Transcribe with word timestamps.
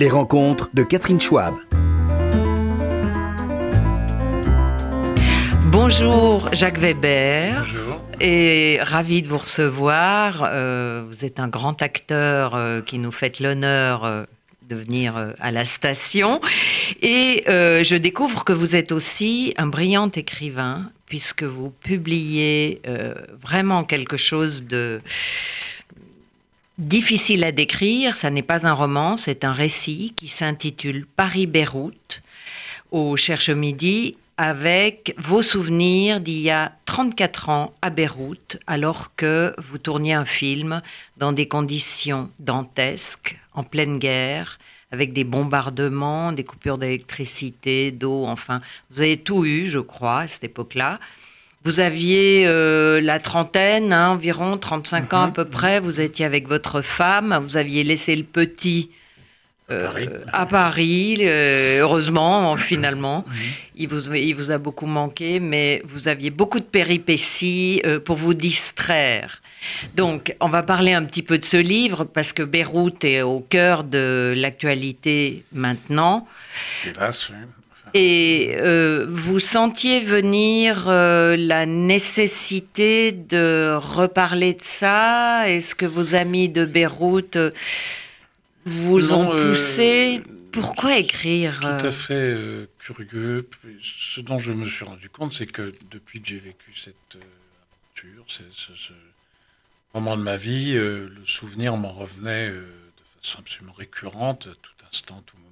Les 0.00 0.08
rencontres 0.08 0.70
de 0.72 0.82
Catherine 0.82 1.20
Schwab. 1.20 1.56
Bonjour 5.66 6.48
Jacques 6.54 6.78
Weber. 6.78 7.58
Bonjour. 7.58 8.00
Et 8.18 8.78
ravi 8.80 9.20
de 9.20 9.28
vous 9.28 9.36
recevoir. 9.36 10.44
Euh, 10.46 11.04
vous 11.06 11.26
êtes 11.26 11.38
un 11.38 11.48
grand 11.48 11.82
acteur 11.82 12.54
euh, 12.54 12.80
qui 12.80 12.98
nous 12.98 13.12
fait 13.12 13.40
l'honneur 13.40 14.06
euh, 14.06 14.24
de 14.70 14.76
venir 14.76 15.34
à 15.38 15.50
la 15.50 15.66
station. 15.66 16.40
Et 17.02 17.44
euh, 17.48 17.84
je 17.84 17.96
découvre 17.96 18.44
que 18.44 18.54
vous 18.54 18.76
êtes 18.76 18.92
aussi 18.92 19.52
un 19.58 19.66
brillant 19.66 20.08
écrivain, 20.08 20.90
puisque 21.04 21.42
vous 21.42 21.68
publiez 21.68 22.80
euh, 22.86 23.12
vraiment 23.38 23.84
quelque 23.84 24.16
chose 24.16 24.64
de 24.64 25.02
difficile 26.80 27.44
à 27.44 27.52
décrire. 27.52 28.16
Ça 28.16 28.30
n'est 28.30 28.42
pas 28.42 28.66
un 28.66 28.72
roman, 28.72 29.16
c'est 29.16 29.44
un 29.44 29.52
récit 29.52 30.12
qui 30.16 30.28
s'intitule 30.28 31.06
Paris-Beyrouth 31.06 32.22
au 32.90 33.16
Cherche 33.16 33.50
Midi 33.50 34.16
avec 34.36 35.14
vos 35.18 35.42
souvenirs 35.42 36.18
d'il 36.18 36.40
y 36.40 36.50
a 36.50 36.72
34 36.86 37.50
ans 37.50 37.74
à 37.82 37.90
Beyrouth, 37.90 38.56
alors 38.66 39.14
que 39.14 39.52
vous 39.58 39.76
tourniez 39.76 40.14
un 40.14 40.24
film 40.24 40.80
dans 41.18 41.32
des 41.32 41.46
conditions 41.46 42.30
dantesques, 42.38 43.38
en 43.52 43.62
pleine 43.62 43.98
guerre, 43.98 44.58
avec 44.92 45.12
des 45.12 45.24
bombardements, 45.24 46.32
des 46.32 46.44
coupures 46.44 46.78
d'électricité, 46.78 47.90
d'eau, 47.90 48.24
enfin, 48.24 48.62
vous 48.90 49.02
avez 49.02 49.18
tout 49.18 49.44
eu, 49.44 49.66
je 49.66 49.78
crois, 49.78 50.20
à 50.20 50.28
cette 50.28 50.44
époque-là. 50.44 51.00
Vous 51.64 51.80
aviez 51.80 52.44
euh, 52.46 53.00
la 53.00 53.20
trentaine, 53.20 53.92
hein, 53.92 54.08
environ 54.10 54.56
35 54.56 55.12
ans 55.12 55.22
à 55.24 55.28
peu 55.28 55.44
près, 55.44 55.78
vous 55.78 56.00
étiez 56.00 56.24
avec 56.24 56.48
votre 56.48 56.80
femme, 56.80 57.38
vous 57.42 57.56
aviez 57.56 57.84
laissé 57.84 58.16
le 58.16 58.22
petit 58.22 58.90
euh, 59.70 59.86
Paris. 59.86 60.08
à 60.32 60.46
Paris, 60.46 61.16
euh, 61.20 61.80
heureusement, 61.80 62.56
finalement. 62.56 63.24
Il, 63.76 63.88
vous, 63.88 64.12
il 64.14 64.34
vous 64.34 64.50
a 64.50 64.58
beaucoup 64.58 64.86
manqué, 64.86 65.38
mais 65.38 65.82
vous 65.84 66.08
aviez 66.08 66.30
beaucoup 66.30 66.60
de 66.60 66.64
péripéties 66.64 67.80
euh, 67.84 68.00
pour 68.00 68.16
vous 68.16 68.34
distraire. 68.34 69.40
Donc, 69.94 70.34
on 70.40 70.48
va 70.48 70.62
parler 70.62 70.92
un 70.92 71.04
petit 71.04 71.22
peu 71.22 71.38
de 71.38 71.44
ce 71.44 71.56
livre, 71.56 72.04
parce 72.04 72.32
que 72.32 72.42
Beyrouth 72.42 73.04
est 73.04 73.22
au 73.22 73.40
cœur 73.40 73.84
de 73.84 74.34
l'actualité 74.36 75.44
maintenant. 75.52 76.26
Hélas, 76.86 77.30
oui. 77.30 77.36
Et 77.94 78.54
euh, 78.56 79.06
vous 79.08 79.40
sentiez 79.40 80.00
venir 80.00 80.84
euh, 80.88 81.36
la 81.36 81.66
nécessité 81.66 83.12
de 83.12 83.76
reparler 83.76 84.54
de 84.54 84.62
ça? 84.62 85.48
Est-ce 85.48 85.74
que 85.74 85.86
vos 85.86 86.14
amis 86.14 86.48
de 86.48 86.64
Beyrouth 86.64 87.36
euh, 87.36 87.50
vous 88.64 89.00
Non, 89.00 89.20
ont 89.20 89.32
euh, 89.32 89.36
poussé? 89.36 90.22
Pourquoi 90.52 90.98
écrire 90.98 91.60
Tout 91.60 91.86
à 91.86 91.90
fait 91.90 92.36
curieux. 92.78 93.48
Ce 93.82 94.20
dont 94.20 94.38
je 94.38 94.52
me 94.52 94.66
suis 94.66 94.84
rendu 94.84 95.08
compte, 95.08 95.32
c'est 95.32 95.50
que 95.50 95.72
depuis 95.90 96.20
que 96.20 96.28
j'ai 96.28 96.38
vécu 96.38 96.72
cette 96.74 96.94
aventure, 97.14 98.24
ce, 98.26 98.42
ce 98.50 98.92
moment 99.94 100.16
de 100.16 100.22
ma 100.22 100.36
vie, 100.36 100.72
le 100.72 101.12
souvenir 101.24 101.76
m'en 101.76 101.90
revenait 101.90 102.50
de 102.50 103.04
façon 103.22 103.38
absolument 103.38 103.72
récurrente, 103.72 104.48
à 104.50 104.54
tout 104.60 104.72
instant, 104.90 105.22
tout 105.24 105.36
moment. 105.36 105.49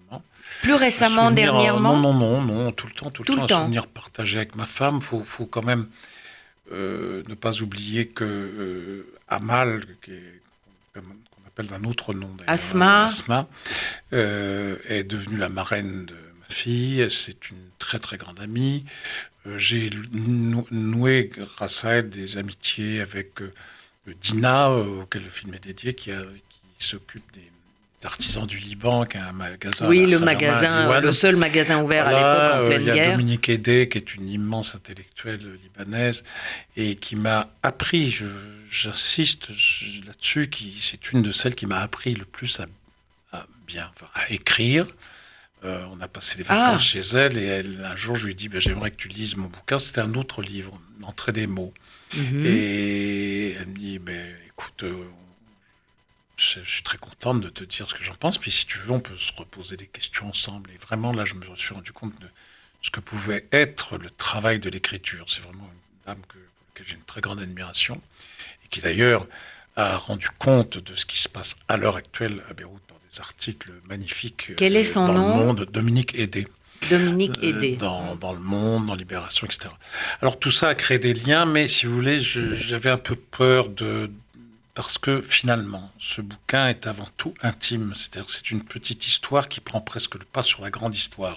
Plus 0.62 0.74
récemment, 0.74 1.26
souvenir, 1.28 1.54
euh, 1.54 1.58
dernièrement 1.58 1.96
Non, 1.96 2.12
non, 2.14 2.40
non, 2.40 2.64
non, 2.64 2.72
tout 2.72 2.86
le 2.86 2.92
temps, 2.92 3.10
tout 3.10 3.22
le 3.22 3.26
Tout 3.26 3.34
temps. 3.36 3.42
le 3.42 3.48
temps. 3.48 3.56
Un 3.58 3.62
souvenir 3.62 3.86
partagé 3.86 4.38
avec 4.38 4.56
ma 4.56 4.66
femme. 4.66 5.00
Faut, 5.00 5.22
faut 5.22 5.46
quand 5.46 5.62
même 5.64 5.86
euh, 6.72 7.22
ne 7.28 7.34
pas 7.34 7.60
oublier 7.62 8.08
que 8.08 8.24
euh, 8.24 9.14
Amal, 9.28 9.82
qu'on 10.04 11.46
appelle 11.46 11.66
d'un 11.66 11.84
autre 11.84 12.12
nom, 12.14 12.28
d'ailleurs, 12.36 12.50
Asma. 12.54 13.06
Asma, 13.06 13.48
euh, 14.12 14.76
est 14.88 15.04
devenue 15.04 15.36
la 15.36 15.48
marraine 15.48 16.06
de 16.06 16.14
ma 16.40 16.46
fille. 16.48 17.06
C'est 17.10 17.50
une 17.50 17.56
très 17.78 17.98
très 17.98 18.16
grande 18.16 18.40
amie. 18.40 18.84
J'ai 19.56 19.90
nou- 20.12 20.66
noué 20.70 21.30
grâce 21.32 21.84
à 21.84 21.90
elle 21.92 22.10
des 22.10 22.36
amitiés 22.36 23.00
avec 23.00 23.40
Dina, 24.20 24.70
auquel 24.70 25.22
le 25.22 25.30
film 25.30 25.54
est 25.54 25.62
dédié, 25.64 25.94
qui, 25.94 26.10
a- 26.12 26.22
qui 26.78 26.86
s'occupe 26.86 27.30
des 27.32 27.50
artisans 28.04 28.46
du 28.46 28.58
Liban, 28.58 29.04
qui 29.06 29.16
a 29.18 29.28
un 29.28 29.32
magasin. 29.32 29.88
Oui, 29.88 30.06
le 30.10 30.18
magasin, 30.20 31.00
le 31.00 31.12
seul 31.12 31.36
magasin 31.36 31.82
ouvert 31.82 32.06
à 32.06 32.10
l'époque 32.10 32.62
en 32.62 32.66
pleine 32.66 32.82
Il 32.82 32.86
y 32.88 32.90
a 32.90 32.94
guerre. 32.94 33.10
Dominique 33.12 33.48
Hédé, 33.48 33.88
qui 33.88 33.98
est 33.98 34.14
une 34.14 34.28
immense 34.28 34.74
intellectuelle 34.74 35.58
libanaise 35.62 36.22
et 36.76 36.96
qui 36.96 37.16
m'a 37.16 37.48
appris, 37.62 38.10
j'insiste 38.70 39.48
là-dessus, 40.06 40.48
qui 40.48 40.74
c'est 40.78 41.12
une 41.12 41.22
de 41.22 41.30
celles 41.32 41.54
qui 41.54 41.66
m'a 41.66 41.80
appris 41.80 42.14
le 42.14 42.24
plus 42.24 42.60
à, 42.60 42.66
à 43.36 43.46
bien, 43.66 43.90
à 44.14 44.30
écrire. 44.32 44.86
Euh, 45.64 45.82
on 45.92 46.00
a 46.00 46.06
passé 46.06 46.36
des 46.36 46.44
vacances 46.44 46.74
Ah. 46.74 46.78
chez 46.78 47.00
elle 47.16 47.36
et 47.36 47.44
elle, 47.46 47.84
un 47.90 47.96
jour 47.96 48.14
je 48.14 48.26
lui 48.26 48.32
ai 48.32 48.34
dit 48.36 48.48
ben, 48.48 48.60
j'aimerais 48.60 48.92
que 48.92 48.96
tu 48.96 49.08
lises 49.08 49.36
mon 49.36 49.48
bouquin. 49.48 49.80
C'était 49.80 50.00
un 50.00 50.14
autre 50.14 50.40
livre, 50.42 50.78
L'entrée 51.00 51.32
des 51.32 51.46
mots. 51.48 51.74
Mhm. 52.16 52.44
Et 52.46 53.52
elle 53.60 53.66
me 53.66 53.76
dit, 53.76 53.98
mais 53.98 54.34
écoute, 54.48 54.82
euh, 54.84 55.04
je, 56.38 56.60
je 56.62 56.70
suis 56.70 56.82
très 56.82 56.98
contente 56.98 57.40
de 57.40 57.48
te 57.48 57.64
dire 57.64 57.88
ce 57.88 57.94
que 57.94 58.02
j'en 58.04 58.14
pense. 58.14 58.38
Puis 58.38 58.50
si 58.52 58.64
tu 58.66 58.78
veux, 58.78 58.92
on 58.92 59.00
peut 59.00 59.16
se 59.16 59.32
reposer 59.36 59.76
des 59.76 59.86
questions 59.86 60.28
ensemble. 60.28 60.70
Et 60.70 60.78
vraiment, 60.78 61.12
là, 61.12 61.24
je 61.24 61.34
me 61.34 61.44
suis 61.56 61.74
rendu 61.74 61.92
compte 61.92 62.18
de 62.20 62.28
ce 62.80 62.90
que 62.90 63.00
pouvait 63.00 63.44
être 63.52 63.98
le 63.98 64.08
travail 64.08 64.60
de 64.60 64.70
l'écriture. 64.70 65.26
C'est 65.28 65.42
vraiment 65.42 65.68
une 65.72 66.06
dame 66.06 66.22
que, 66.28 66.34
pour 66.38 66.66
laquelle 66.68 66.86
j'ai 66.86 66.94
une 66.94 67.02
très 67.02 67.20
grande 67.20 67.40
admiration. 67.40 68.00
Et 68.64 68.68
qui 68.70 68.80
d'ailleurs 68.80 69.26
a 69.76 69.96
rendu 69.96 70.28
compte 70.38 70.78
de 70.78 70.94
ce 70.94 71.06
qui 71.06 71.18
se 71.18 71.28
passe 71.28 71.56
à 71.68 71.76
l'heure 71.76 71.96
actuelle 71.96 72.42
à 72.48 72.52
Beyrouth 72.54 72.82
par 72.88 72.98
des 73.10 73.20
articles 73.20 73.72
magnifiques. 73.88 74.52
Quel 74.56 74.76
est 74.76 74.88
euh, 74.88 74.92
son 74.92 75.06
dans 75.08 75.12
nom? 75.14 75.38
Le 75.38 75.44
monde, 75.46 75.64
Dominique 75.72 76.14
Hédé. 76.16 76.46
Dominique 76.90 77.36
Euh, 77.42 77.48
Hédé. 77.48 77.76
dans, 77.76 78.14
dans 78.16 78.32
le 78.32 78.38
monde, 78.38 78.86
dans 78.86 78.94
Libération, 78.94 79.46
etc. 79.46 79.68
Alors 80.22 80.38
tout 80.38 80.52
ça 80.52 80.68
a 80.68 80.74
créé 80.76 80.98
des 81.00 81.12
liens, 81.14 81.44
mais 81.44 81.66
si 81.66 81.86
vous 81.86 81.94
voulez, 81.94 82.20
j'avais 82.20 82.90
un 82.90 82.98
peu 82.98 83.16
peur 83.16 83.68
de 83.68 84.08
parce 84.78 84.96
que 84.96 85.20
finalement, 85.20 85.90
ce 85.98 86.20
bouquin 86.20 86.68
est 86.68 86.86
avant 86.86 87.08
tout 87.16 87.34
intime. 87.42 87.94
C'est-à-dire, 87.96 88.30
c'est 88.30 88.52
une 88.52 88.62
petite 88.62 89.08
histoire 89.08 89.48
qui 89.48 89.58
prend 89.58 89.80
presque 89.80 90.14
le 90.14 90.24
pas 90.24 90.44
sur 90.44 90.62
la 90.62 90.70
grande 90.70 90.94
histoire. 90.94 91.36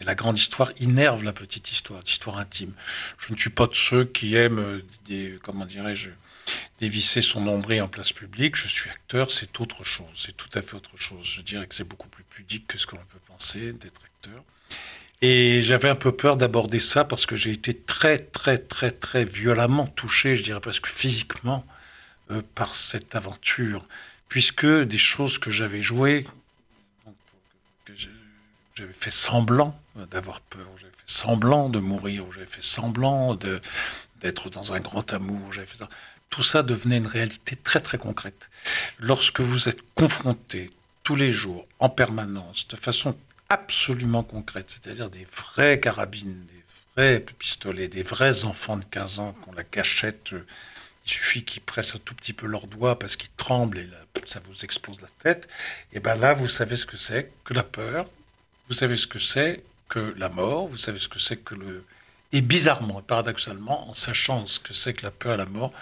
Et 0.00 0.04
la 0.04 0.14
grande 0.14 0.38
histoire 0.38 0.72
innerve 0.78 1.22
la 1.22 1.34
petite 1.34 1.70
histoire, 1.72 2.00
l'histoire 2.00 2.38
intime. 2.38 2.72
Je 3.18 3.34
ne 3.34 3.38
suis 3.38 3.50
pas 3.50 3.66
de 3.66 3.74
ceux 3.74 4.06
qui 4.06 4.34
aiment, 4.34 4.60
euh, 4.60 4.82
des, 5.04 5.38
comment 5.42 5.66
dirais-je, 5.66 6.08
dévisser 6.78 7.20
son 7.20 7.42
nombril 7.42 7.82
en 7.82 7.88
place 7.88 8.14
publique. 8.14 8.56
Je 8.56 8.66
suis 8.66 8.88
acteur, 8.88 9.30
c'est 9.30 9.60
autre 9.60 9.84
chose. 9.84 10.06
C'est 10.14 10.38
tout 10.38 10.48
à 10.54 10.62
fait 10.62 10.74
autre 10.74 10.96
chose. 10.96 11.22
Je 11.22 11.42
dirais 11.42 11.66
que 11.66 11.74
c'est 11.74 11.84
beaucoup 11.84 12.08
plus 12.08 12.24
pudique 12.24 12.66
que 12.66 12.78
ce 12.78 12.86
que 12.86 12.96
l'on 12.96 13.04
peut 13.04 13.20
penser 13.26 13.74
d'être 13.74 14.00
acteur. 14.02 14.42
Et 15.20 15.60
j'avais 15.60 15.90
un 15.90 15.96
peu 15.96 16.12
peur 16.12 16.38
d'aborder 16.38 16.80
ça 16.80 17.04
parce 17.04 17.26
que 17.26 17.36
j'ai 17.36 17.50
été 17.50 17.74
très, 17.74 18.16
très, 18.16 18.56
très, 18.56 18.90
très 18.90 19.26
violemment 19.26 19.86
touché, 19.86 20.34
je 20.34 20.42
dirais 20.42 20.60
presque 20.60 20.86
physiquement, 20.86 21.66
euh, 22.30 22.42
par 22.54 22.74
cette 22.74 23.14
aventure. 23.14 23.86
Puisque 24.28 24.66
des 24.66 24.98
choses 24.98 25.38
que 25.38 25.50
j'avais 25.50 25.82
jouées, 25.82 26.26
que 27.84 27.92
j'avais 28.76 28.92
fait 28.92 29.10
semblant 29.10 29.78
d'avoir 30.10 30.40
peur, 30.40 30.68
j'avais 30.78 30.92
fait 30.92 31.02
semblant 31.06 31.68
de 31.68 31.80
mourir, 31.80 32.24
j'avais 32.32 32.46
fait 32.46 32.62
semblant 32.62 33.34
d'être 34.20 34.50
dans 34.50 34.72
un 34.72 34.80
grand 34.80 35.12
amour, 35.12 35.52
j'avais 35.52 35.66
fait. 35.66 35.82
Tout 36.28 36.44
ça 36.44 36.62
devenait 36.62 36.98
une 36.98 37.08
réalité 37.08 37.56
très, 37.56 37.80
très 37.80 37.98
concrète. 37.98 38.50
Lorsque 39.00 39.40
vous 39.40 39.68
êtes 39.68 39.80
confronté 39.94 40.70
tous 41.02 41.16
les 41.16 41.32
jours, 41.32 41.66
en 41.80 41.88
permanence, 41.88 42.68
de 42.68 42.76
façon 42.76 43.16
absolument 43.48 44.22
concrète, 44.22 44.70
c'est-à-dire 44.70 45.10
des 45.10 45.26
vraies 45.36 45.80
carabines, 45.80 46.46
des 46.46 46.62
vrais 46.94 47.20
pistolets, 47.20 47.88
des 47.88 48.04
vrais 48.04 48.44
enfants 48.44 48.76
de 48.76 48.84
15 48.84 49.18
ans 49.18 49.34
qu'on 49.42 49.52
la 49.52 49.64
cachette, 49.64 50.34
il 51.06 51.10
suffit 51.10 51.44
qu'ils 51.44 51.62
pressent 51.62 51.96
un 51.96 52.00
tout 52.04 52.14
petit 52.14 52.32
peu 52.32 52.46
leurs 52.46 52.66
doigts 52.66 52.98
parce 52.98 53.16
qu'ils 53.16 53.30
tremblent 53.36 53.78
et 53.78 53.88
ça 54.26 54.40
vous 54.48 54.64
explose 54.64 55.00
la 55.00 55.08
tête, 55.22 55.48
et 55.92 56.00
ben 56.00 56.14
là, 56.14 56.34
vous 56.34 56.48
savez 56.48 56.76
ce 56.76 56.86
que 56.86 56.96
c'est 56.96 57.32
que 57.44 57.54
la 57.54 57.62
peur, 57.62 58.06
vous 58.68 58.74
savez 58.74 58.96
ce 58.96 59.06
que 59.06 59.18
c'est 59.18 59.62
que 59.88 60.14
la 60.16 60.28
mort, 60.28 60.68
vous 60.68 60.76
savez 60.76 60.98
ce 60.98 61.08
que 61.08 61.18
c'est 61.18 61.36
que 61.36 61.54
le... 61.54 61.84
Et 62.32 62.40
bizarrement, 62.40 63.00
et 63.00 63.02
paradoxalement, 63.02 63.90
en 63.90 63.94
sachant 63.94 64.46
ce 64.46 64.60
que 64.60 64.72
c'est 64.72 64.94
que 64.94 65.02
la 65.02 65.10
peur 65.10 65.34
et 65.34 65.36
la 65.36 65.46
mort, 65.46 65.72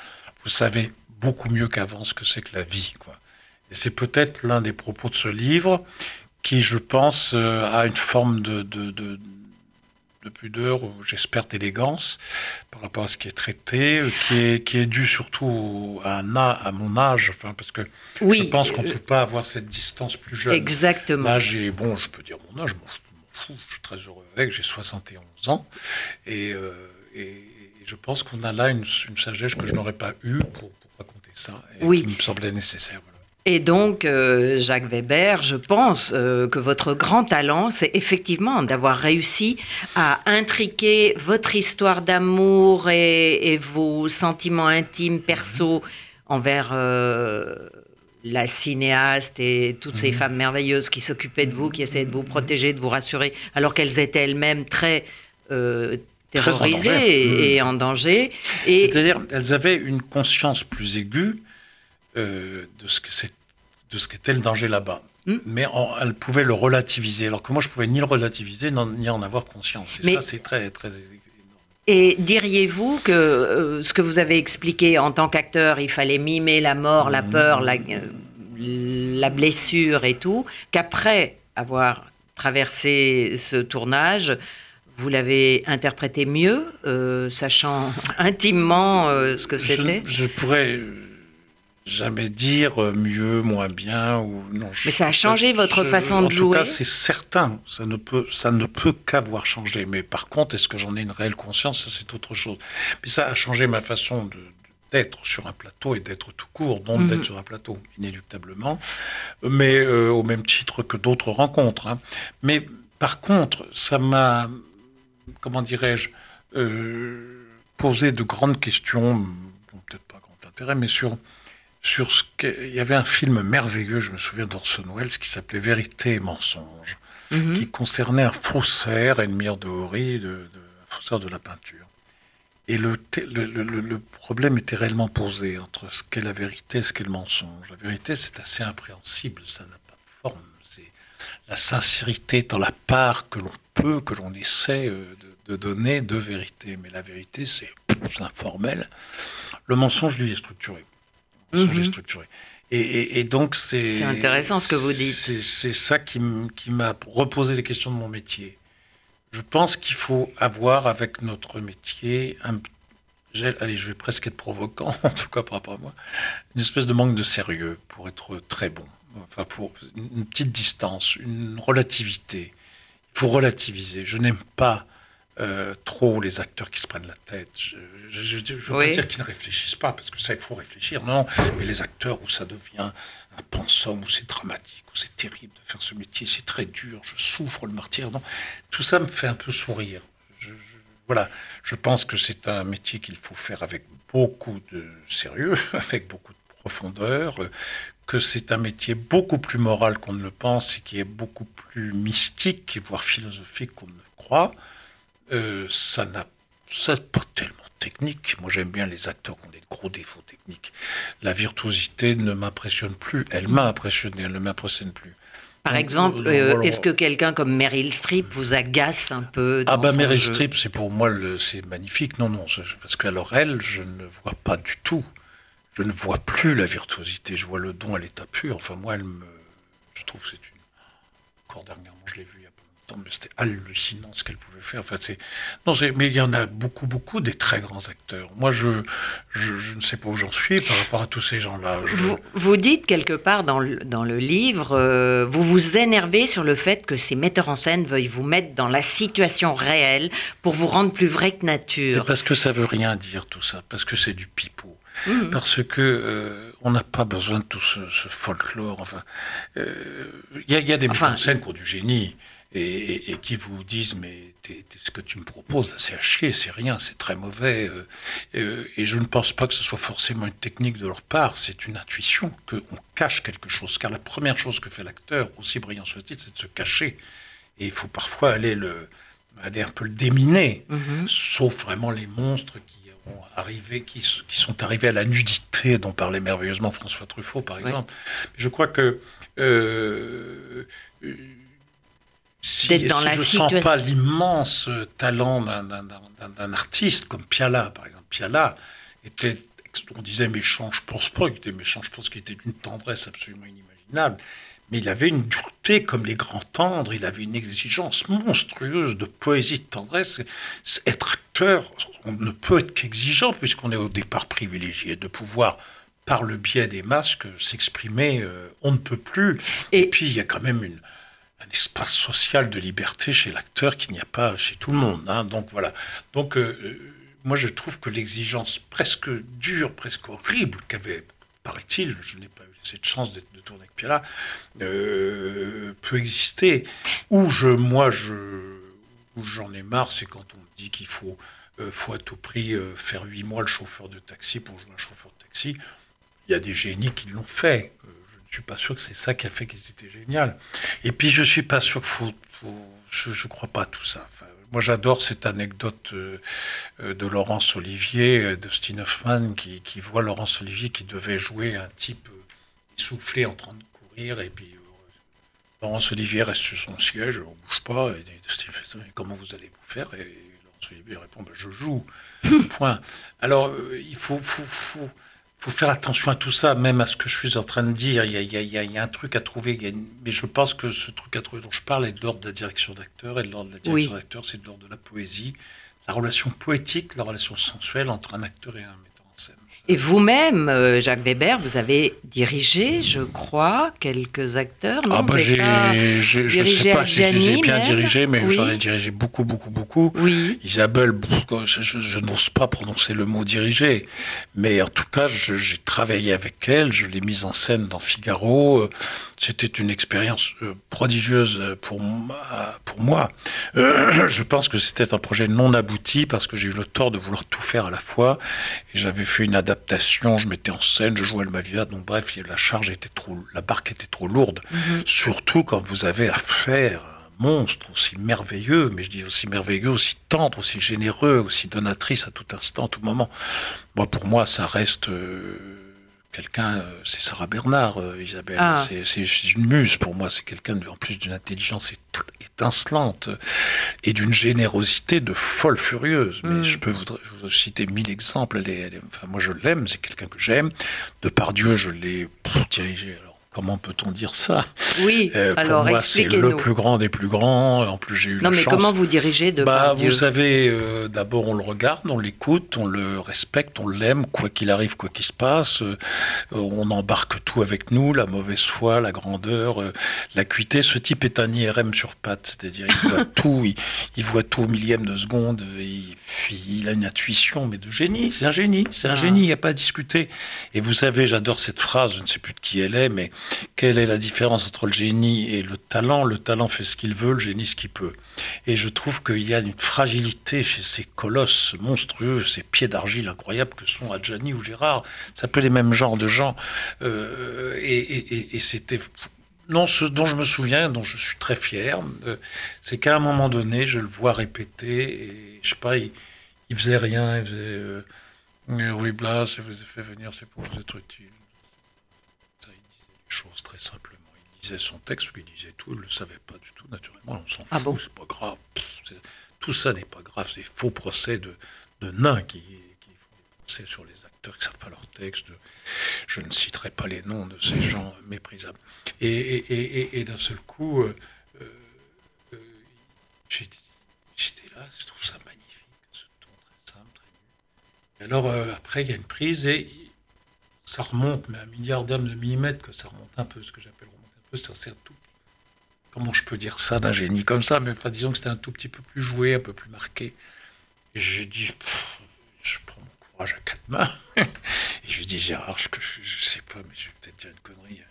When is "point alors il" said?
372.50-373.96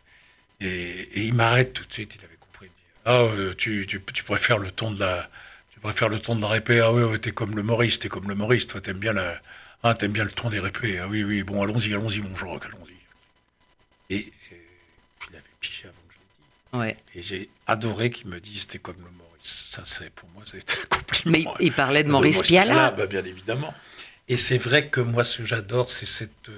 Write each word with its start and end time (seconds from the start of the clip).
Et, 0.62 1.26
il 1.26 1.34
m'arrête 1.34 1.74
tout 1.74 1.84
de 1.84 1.92
suite, 1.92 2.16
il 2.16 2.24
avait 2.24 2.38
compris. 2.38 2.70
Ah, 3.04 3.20
euh, 3.24 3.54
tu 3.58 3.86
préfères 4.26 4.60
le 4.60 4.72
ton 4.72 4.92
de 4.92 5.02
la, 5.02 5.30
tu 5.74 5.82
préfères 5.82 6.08
le 6.08 6.20
ton 6.20 6.38
de 6.38 6.42
la 6.42 6.48
répé? 6.48 6.80
Ah 6.80 6.94
oui, 6.94 7.04
ouais, 7.04 7.20
t'es 7.20 7.32
comme 7.32 7.58
le 7.58 7.64
Maurice, 7.64 8.00
t'es 8.00 8.08
comme 8.08 8.30
le 8.30 8.36
Maurice. 8.36 8.66
Toi, 8.66 8.80
t'aimes 8.80 9.00
bien 9.00 9.12
la, 9.12 9.42
ah, 9.84 9.96
t'aimes 9.96 10.12
bien 10.12 10.24
le 10.26 10.32
ton 10.32 10.50
des 10.50 10.60
répés. 10.60 11.00
Ah 11.00 11.08
oui, 11.08 11.24
oui. 11.24 11.44
Bon, 11.44 11.62
allons-y, 11.64 11.94
allons-y, 11.94 12.20
mon 12.20 12.36
Jacques, 12.36 12.66
allons-y. 12.66 14.14
Et, 14.14 14.32
il 15.30 15.36
avait 15.36 15.44
pigé 15.60 15.84
avant 15.88 15.94
que 16.08 16.14
je 16.14 16.20
l'ai 16.20 16.26
dit. 16.74 16.78
Ouais. 16.80 16.98
Et 17.16 17.22
j'ai 17.22 17.50
adoré 17.68 18.10
qu'il 18.10 18.28
me 18.28 18.40
dise 18.40 18.62
c'était 18.62 18.80
comme 18.80 18.98
le 18.98 19.12
Maurice. 19.12 19.68
Ça, 19.72 19.84
c'est 19.86 20.10
pour 20.12 20.30
moi, 20.30 20.44
ça 20.46 20.58
a 20.58 20.60
été 20.60 20.76
un 20.82 20.86
compliment. 20.86 21.54
Mais 21.56 21.66
il 21.66 21.72
parlait 21.74 22.04
de 22.04 22.08
De 22.08 22.12
Maurice 22.14 22.42
Pialat. 22.42 22.92
bah, 22.92 23.06
bien 23.08 23.24
évidemment. 23.24 23.74
Et 24.30 24.36
c'est 24.38 24.58
vrai 24.58 24.90
que 24.90 25.00
moi, 25.00 25.24
ce 25.24 25.38
que 25.40 25.46
j'adore, 25.46 25.90
c'est 25.90 26.06
cette, 26.06 26.52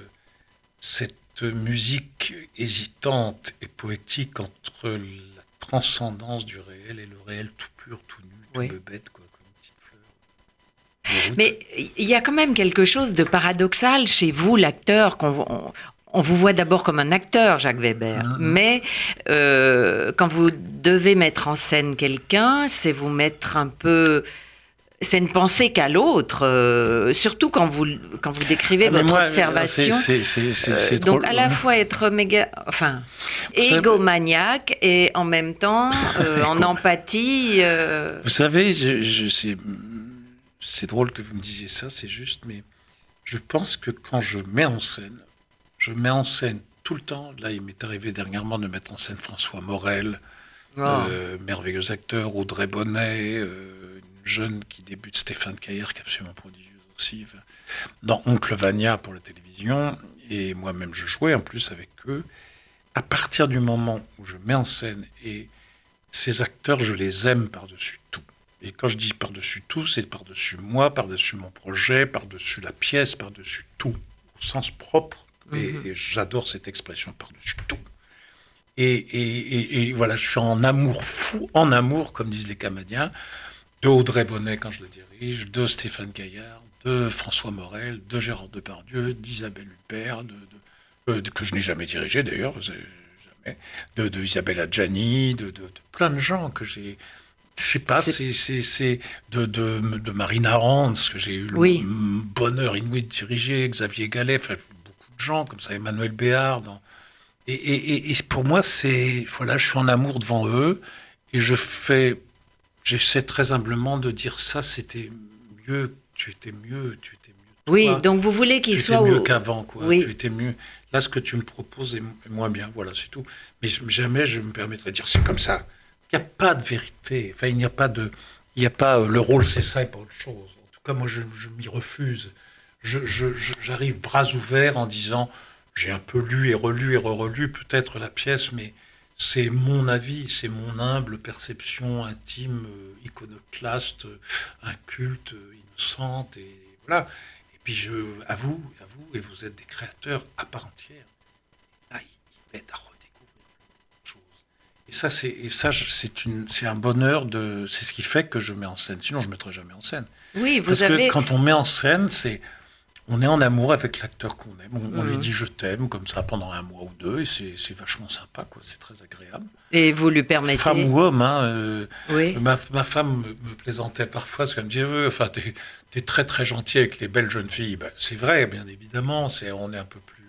cette 0.80 1.42
musique 1.42 2.34
hésitante 2.56 3.52
et 3.60 3.68
poétique 3.68 4.40
entre 4.40 4.88
la 4.88 5.42
transcendance 5.60 6.44
du 6.44 6.58
réel 6.58 6.98
et 6.98 7.06
le 7.06 7.20
réel 7.20 7.50
tout 7.56 7.68
pur, 7.76 8.02
tout 8.08 8.22
nu, 8.22 8.28
tout 8.52 8.60
Oui. 8.60 8.68
bête, 8.84 9.08
quoi, 9.10 9.24
comme 9.32 9.46
une 9.46 9.60
petite 9.60 9.74
fleur. 9.82 10.00
de 10.00 10.06
route. 10.06 10.89
Mais 11.36 11.58
il 11.96 12.04
y 12.08 12.14
a 12.14 12.20
quand 12.20 12.32
même 12.32 12.54
quelque 12.54 12.84
chose 12.84 13.14
de 13.14 13.24
paradoxal 13.24 14.06
chez 14.06 14.30
vous, 14.30 14.56
l'acteur, 14.56 15.16
qu'on 15.16 15.30
on, 15.48 15.72
on 16.12 16.20
vous 16.20 16.36
voit 16.36 16.52
d'abord 16.52 16.82
comme 16.82 16.98
un 16.98 17.10
acteur, 17.12 17.58
Jacques 17.58 17.78
Weber, 17.80 18.24
Mhm. 18.24 18.36
mais 18.38 18.82
euh, 19.28 20.12
quand 20.16 20.28
vous 20.28 20.50
devez 20.82 21.14
mettre 21.14 21.48
en 21.48 21.56
scène 21.56 21.96
quelqu'un, 21.96 22.66
c'est 22.68 22.92
vous 22.92 23.08
mettre 23.08 23.56
un 23.56 23.68
peu... 23.68 24.22
C'est 25.02 25.18
ne 25.20 25.28
penser 25.28 25.72
qu'à 25.72 25.88
l'autre, 25.88 26.44
euh, 26.44 27.14
surtout 27.14 27.48
quand 27.48 27.66
vous, 27.66 27.86
quand 28.20 28.32
vous 28.32 28.44
décrivez 28.44 28.88
Ah, 28.88 28.90
votre 28.90 29.06
moi, 29.06 29.22
observation. 29.22 29.94
c'est- 29.96 30.22
c'est- 30.22 30.52
c'est- 30.52 30.92
Euh, 30.92 30.98
donc 30.98 31.26
à 31.26 31.32
la 31.32 31.48
fois 31.48 31.78
être 31.78 32.10
méga, 32.10 32.50
enfin, 32.66 33.00
égomaniaque 33.54 34.76
et 34.82 35.10
en 35.14 35.24
même 35.24 35.54
temps 35.54 35.88
euh, 36.20 36.42
en 36.44 36.60
empathie. 36.60 37.62
Vous 38.24 38.28
savez, 38.28 38.74
je, 38.74 39.00
je- 39.00 39.28
c'est, 39.28 39.56
c'est 40.60 40.86
drôle 40.88 41.12
que 41.12 41.22
vous 41.22 41.34
me 41.34 41.40
disiez 41.40 41.68
ça, 41.68 41.90
c'est 41.90 42.08
juste, 42.08 42.44
mais 42.44 42.62
je 43.24 43.38
pense 43.38 43.76
que 43.76 43.90
quand 43.90 44.20
je 44.20 44.38
mets 44.40 44.64
en 44.64 44.80
scène, 44.80 45.18
je 45.78 45.92
mets 45.92 46.10
en 46.10 46.24
scène 46.24 46.60
tout 46.84 46.94
le 46.94 47.00
temps. 47.00 47.32
Là, 47.38 47.50
il 47.52 47.62
m'est 47.62 47.82
arrivé 47.84 48.12
dernièrement 48.12 48.58
de 48.58 48.66
mettre 48.68 48.92
en 48.92 48.96
scène 48.96 49.18
François 49.18 49.60
Morel, 49.60 50.20
Oh. 50.76 50.82
euh, 50.82 51.36
merveilleux 51.40 51.90
acteur, 51.90 52.36
Audrey 52.36 52.68
Bonnet, 52.68 53.34
euh, 53.38 53.98
une 53.98 54.26
jeune 54.26 54.64
qui 54.66 54.82
débute, 54.84 55.16
Stéphane 55.16 55.56
Caillère, 55.58 55.92
qui 55.92 55.98
est 55.98 56.02
absolument 56.02 56.32
prodigieuse 56.34 56.70
aussi, 56.96 57.26
dans 58.04 58.22
Oncle 58.26 58.54
Vania 58.54 58.96
pour 58.96 59.12
la 59.12 59.18
télévision, 59.18 59.98
et 60.28 60.54
moi-même 60.54 60.94
je 60.94 61.06
jouais 61.08 61.34
en 61.34 61.40
plus 61.40 61.72
avec 61.72 61.88
eux. 62.06 62.24
À 62.94 63.02
partir 63.02 63.48
du 63.48 63.58
moment 63.58 64.00
où 64.18 64.24
je 64.24 64.36
mets 64.44 64.54
en 64.54 64.64
scène, 64.64 65.04
et 65.24 65.48
ces 66.12 66.40
acteurs, 66.40 66.80
je 66.80 66.94
les 66.94 67.26
aime 67.26 67.48
par-dessus 67.48 67.98
tout. 68.12 68.22
Et 68.62 68.72
quand 68.72 68.88
je 68.88 68.96
dis 68.98 69.12
par-dessus 69.14 69.62
tout, 69.68 69.86
c'est 69.86 70.06
par-dessus 70.08 70.56
moi, 70.58 70.92
par-dessus 70.92 71.36
mon 71.36 71.50
projet, 71.50 72.04
par-dessus 72.06 72.60
la 72.60 72.72
pièce, 72.72 73.14
par-dessus 73.14 73.64
tout, 73.78 73.96
au 74.38 74.42
sens 74.42 74.70
propre. 74.70 75.24
Et, 75.52 75.72
Mhm. 75.72 75.86
et 75.86 75.94
j'adore 75.94 76.46
cette 76.46 76.68
expression 76.68 77.12
par-dessus 77.12 77.56
tout. 77.66 77.78
Et, 78.76 78.92
et- 78.94 79.54
et- 79.56 79.88
et 79.88 79.92
voilà, 79.92 80.14
je 80.16 80.28
suis 80.30 80.38
en 80.38 80.62
amour 80.62 81.02
fou, 81.04 81.50
en 81.54 81.72
amour, 81.72 82.12
comme 82.12 82.30
disent 82.30 82.48
les 82.48 82.56
Canadiens, 82.56 83.10
de 83.82 83.88
Audrey 83.88 84.24
Bonnet 84.24 84.58
quand 84.58 84.70
je 84.70 84.80
le 84.82 84.88
dirige, 84.88 85.48
de 85.50 85.66
Stéphane 85.66 86.12
Gaillard, 86.12 86.62
de 86.84 87.08
François 87.08 87.50
Morel, 87.50 88.00
de 88.08 88.20
Gérard 88.20 88.48
Depardieu, 88.48 89.12
d'Isabelle 89.14 89.68
Huppert, 89.68 90.22
de, 90.24 90.34
de- 90.34 91.12
euh, 91.12 91.22
que 91.34 91.44
je 91.44 91.54
n'ai 91.54 91.60
jamais 91.60 91.86
dirigé 91.86 92.22
d'ailleurs, 92.22 92.54
jamais, 92.60 93.56
de, 93.96 94.08
de 94.08 94.22
Isabelle 94.22 94.60
Adjani, 94.60 95.34
de 95.34 95.52
plein 95.92 96.10
de 96.10 96.20
gens 96.20 96.50
que 96.50 96.64
j'ai. 96.64 96.96
Je 97.60 97.72
sais 97.72 97.78
pas, 97.78 98.00
C'est- 98.02 98.98
de, 99.30 99.44
de, 99.46 99.80
de 99.80 100.10
Marina 100.12 100.56
Rand, 100.56 100.94
que 101.12 101.18
j'ai 101.18 101.34
eu 101.34 101.44
le 101.44 101.56
Oui. 101.58 101.82
bonheur 101.84 102.76
inouï 102.76 103.02
de 103.02 103.08
diriger, 103.08 103.68
Xavier 103.68 104.08
Gallet, 104.08 104.38
enfin, 104.40 104.54
beaucoup 104.84 105.12
de 105.18 105.22
gens 105.22 105.44
comme 105.44 105.60
ça, 105.60 105.74
Emmanuel 105.74 106.10
Béard. 106.12 106.62
dans- 106.62 106.80
et, 107.46 107.54
et- 107.54 107.94
et- 107.94 108.10
et 108.12 108.16
pour 108.28 108.44
moi, 108.44 108.62
c'est 108.62 109.26
voilà, 109.36 109.58
je 109.58 109.68
suis 109.68 109.78
en 109.78 109.88
amour 109.88 110.18
devant 110.20 110.48
eux 110.48 110.80
et 111.32 111.40
je 111.40 111.54
fais, 111.54 112.20
j'essaie 112.84 113.22
très 113.22 113.52
humblement 113.52 113.98
de 113.98 114.10
dire 114.10 114.40
ça, 114.40 114.62
c'était 114.62 115.10
mieux, 115.68 115.94
tu 116.14 116.30
étais 116.30 116.52
mieux, 116.52 116.96
tu 117.02 117.14
étais 117.16 117.32
mieux. 117.32 117.72
Oui, 117.72 117.88
donc 118.02 118.20
vous 118.20 118.30
voulez 118.32 118.56
tu 118.56 118.62
qu'il 118.70 118.74
étais 118.74 118.82
soit 118.82 119.02
mieux 119.02 119.18
au- 119.18 119.22
qu'avant, 119.22 119.64
quoi. 119.64 119.84
Oui. 119.84 120.02
Tu 120.04 120.10
étais 120.10 120.30
mieux. 120.30 120.54
Là, 120.92 121.00
ce 121.00 121.08
que 121.08 121.20
tu 121.20 121.36
me 121.36 121.42
proposes 121.42 121.94
est 121.94 122.02
moins 122.30 122.50
bien, 122.50 122.70
voilà, 122.74 122.92
c'est 122.94 123.10
tout. 123.10 123.24
Mais 123.62 123.68
jamais 123.88 124.26
je 124.26 124.40
me 124.40 124.50
permettrai 124.52 124.90
de 124.90 124.94
dire 124.96 125.06
c'est 125.08 125.22
comme 125.24 125.38
ça. 125.38 125.66
Il 126.12 126.18
n'y 126.18 126.24
a 126.24 126.26
pas 126.26 126.54
de 126.54 126.62
vérité. 126.62 127.32
Enfin, 127.34 127.46
il 127.46 127.56
n'y 127.56 127.64
a 127.64 127.70
pas 127.70 127.88
de, 127.88 128.10
il 128.56 128.60
n'y 128.60 128.66
a 128.66 128.70
pas 128.70 128.98
euh, 128.98 129.08
le 129.08 129.20
rôle, 129.20 129.44
c'est 129.44 129.62
ça 129.62 129.82
et 129.82 129.86
pas 129.86 129.98
autre 129.98 130.12
chose. 130.12 130.34
En 130.34 130.72
tout 130.72 130.80
cas, 130.84 130.92
moi, 130.92 131.06
je, 131.06 131.20
m'y 131.56 131.68
refuse. 131.68 132.32
J'arrive 132.82 134.00
bras 134.00 134.24
ouverts 134.34 134.78
en 134.78 134.86
disant 134.86 135.30
j'ai 135.74 135.90
un 135.90 135.98
peu 135.98 136.18
lu 136.18 136.50
et 136.50 136.54
relu 136.54 136.94
et 136.94 136.96
re-relu 136.96 137.52
peut-être 137.52 137.98
la 137.98 138.08
pièce, 138.08 138.52
mais 138.52 138.74
c'est 139.16 139.50
mon 139.50 139.86
avis, 139.86 140.28
c'est 140.28 140.48
mon 140.48 140.78
humble 140.78 141.18
perception 141.18 142.04
intime, 142.04 142.66
euh, 142.66 142.94
iconoclaste, 143.04 144.06
euh, 144.06 144.18
inculte, 144.62 145.34
innocente, 145.54 146.38
et 146.38 146.56
voilà. 146.86 147.06
Et 147.54 147.58
puis 147.62 147.74
je, 147.74 147.92
à 148.26 148.34
vous, 148.34 148.60
et 149.14 149.20
vous 149.20 149.44
êtes 149.44 149.54
des 149.54 149.64
créateurs 149.64 150.24
à 150.38 150.44
part 150.44 150.66
entière. 150.66 151.04
Là, 151.90 152.00
il, 152.02 152.58
m'aide 152.58 152.64
à. 152.72 152.90
Et 154.90 154.92
ça, 154.92 155.08
c'est, 155.08 155.28
et 155.28 155.50
ça, 155.50 155.70
je- 155.70 155.88
c'est 155.88 156.24
une, 156.24 156.46
c'est 156.50 156.66
un 156.66 156.74
bonheur 156.74 157.24
de, 157.24 157.64
c'est 157.70 157.84
ce 157.84 157.92
qui 157.92 158.02
fait 158.02 158.26
que 158.26 158.40
je 158.40 158.52
mets 158.52 158.66
en 158.66 158.74
scène. 158.76 158.98
Sinon, 159.00 159.20
je 159.20 159.26
ne 159.26 159.30
mettrais 159.30 159.52
jamais 159.52 159.72
en 159.72 159.80
scène. 159.82 160.04
Oui, 160.34 160.58
vous 160.58 160.66
Parce 160.66 160.82
avez. 160.82 161.06
que 161.06 161.12
quand 161.12 161.30
on 161.30 161.38
met 161.38 161.52
en 161.52 161.64
scène, 161.64 162.08
c'est 162.08 162.40
on 163.12 163.22
est 163.22 163.26
en 163.28 163.40
amour 163.40 163.72
avec 163.72 164.00
l'acteur 164.00 164.36
qu'on 164.36 164.50
aime. 164.64 164.70
On, 164.74 164.98
on 165.00 165.04
lui 165.04 165.14
Mhm. 165.14 165.20
dit 165.20 165.30
je 165.32 165.44
t'aime 165.44 165.88
comme 165.88 166.06
ça 166.08 166.22
pendant 166.24 166.50
un 166.50 166.62
mois 166.62 166.82
ou 166.82 166.90
deux 166.98 167.20
et 167.20 167.24
c'est 167.24 167.54
c'est 167.56 167.76
vachement 167.76 168.08
sympa, 168.08 168.44
quoi. 168.50 168.62
C'est 168.64 168.78
très 168.80 168.94
agréable. 169.02 169.46
Et 169.70 169.92
vous 169.92 170.10
lui 170.10 170.24
permettez. 170.24 170.58
Femme 170.58 170.84
ou 170.84 171.00
homme, 171.00 171.22
hein, 171.22 171.42
euh, 171.44 171.86
Oui. 172.10 172.34
ma, 172.40 172.58
ma 172.72 172.82
femme 172.84 173.18
me, 173.22 173.28
me 173.48 173.54
plaisantait 173.56 174.06
parfois 174.06 174.44
parce 174.44 174.54
qu'elle 174.56 174.64
me 174.64 174.70
disait 174.70 174.82
euh, 174.82 175.06
enfin 175.08 175.28
t'es 175.28 175.54
es 175.94 176.00
très 176.02 176.24
très 176.24 176.44
gentil 176.44 176.78
avec 176.78 176.98
les 176.98 177.06
belles 177.08 177.30
jeunes 177.30 177.48
filles. 177.50 177.76
Ben, 177.76 177.90
c'est 177.96 178.16
vrai, 178.16 178.46
bien 178.46 178.66
évidemment. 178.66 179.28
C'est 179.28 179.52
on 179.52 179.72
est 179.72 179.78
un 179.78 179.84
peu 179.84 180.00
plus 180.00 180.24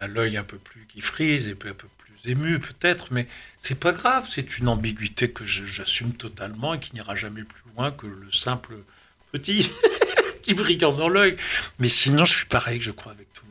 on 0.00 0.04
a 0.04 0.08
l'œil 0.08 0.36
un 0.36 0.44
peu 0.44 0.58
plus 0.58 0.86
qui 0.88 1.00
frise 1.00 1.48
et 1.48 1.54
puis 1.56 1.68
un 1.70 1.74
peu 1.74 1.88
plus 1.88 1.97
ému 2.24 2.58
peut-être, 2.58 3.12
mais 3.12 3.26
c'est 3.58 3.78
pas 3.78 3.92
grave. 3.92 4.28
C'est 4.30 4.58
une 4.58 4.68
ambiguïté 4.68 5.30
que 5.30 5.44
j'assume 5.44 6.12
totalement 6.12 6.74
et 6.74 6.80
qui 6.80 6.94
n'ira 6.94 7.16
jamais 7.16 7.44
plus 7.44 7.62
loin 7.74 7.90
que 7.90 8.06
le 8.06 8.30
simple 8.32 8.76
petit 9.32 9.70
petit 10.38 10.54
brigand 10.54 10.92
dans 10.92 11.08
l'œil. 11.08 11.36
Mais 11.78 11.88
sinon, 11.88 12.24
je 12.24 12.34
suis 12.34 12.46
pareil, 12.46 12.80
je 12.80 12.90
crois, 12.90 13.12
avec 13.12 13.32
tout. 13.32 13.44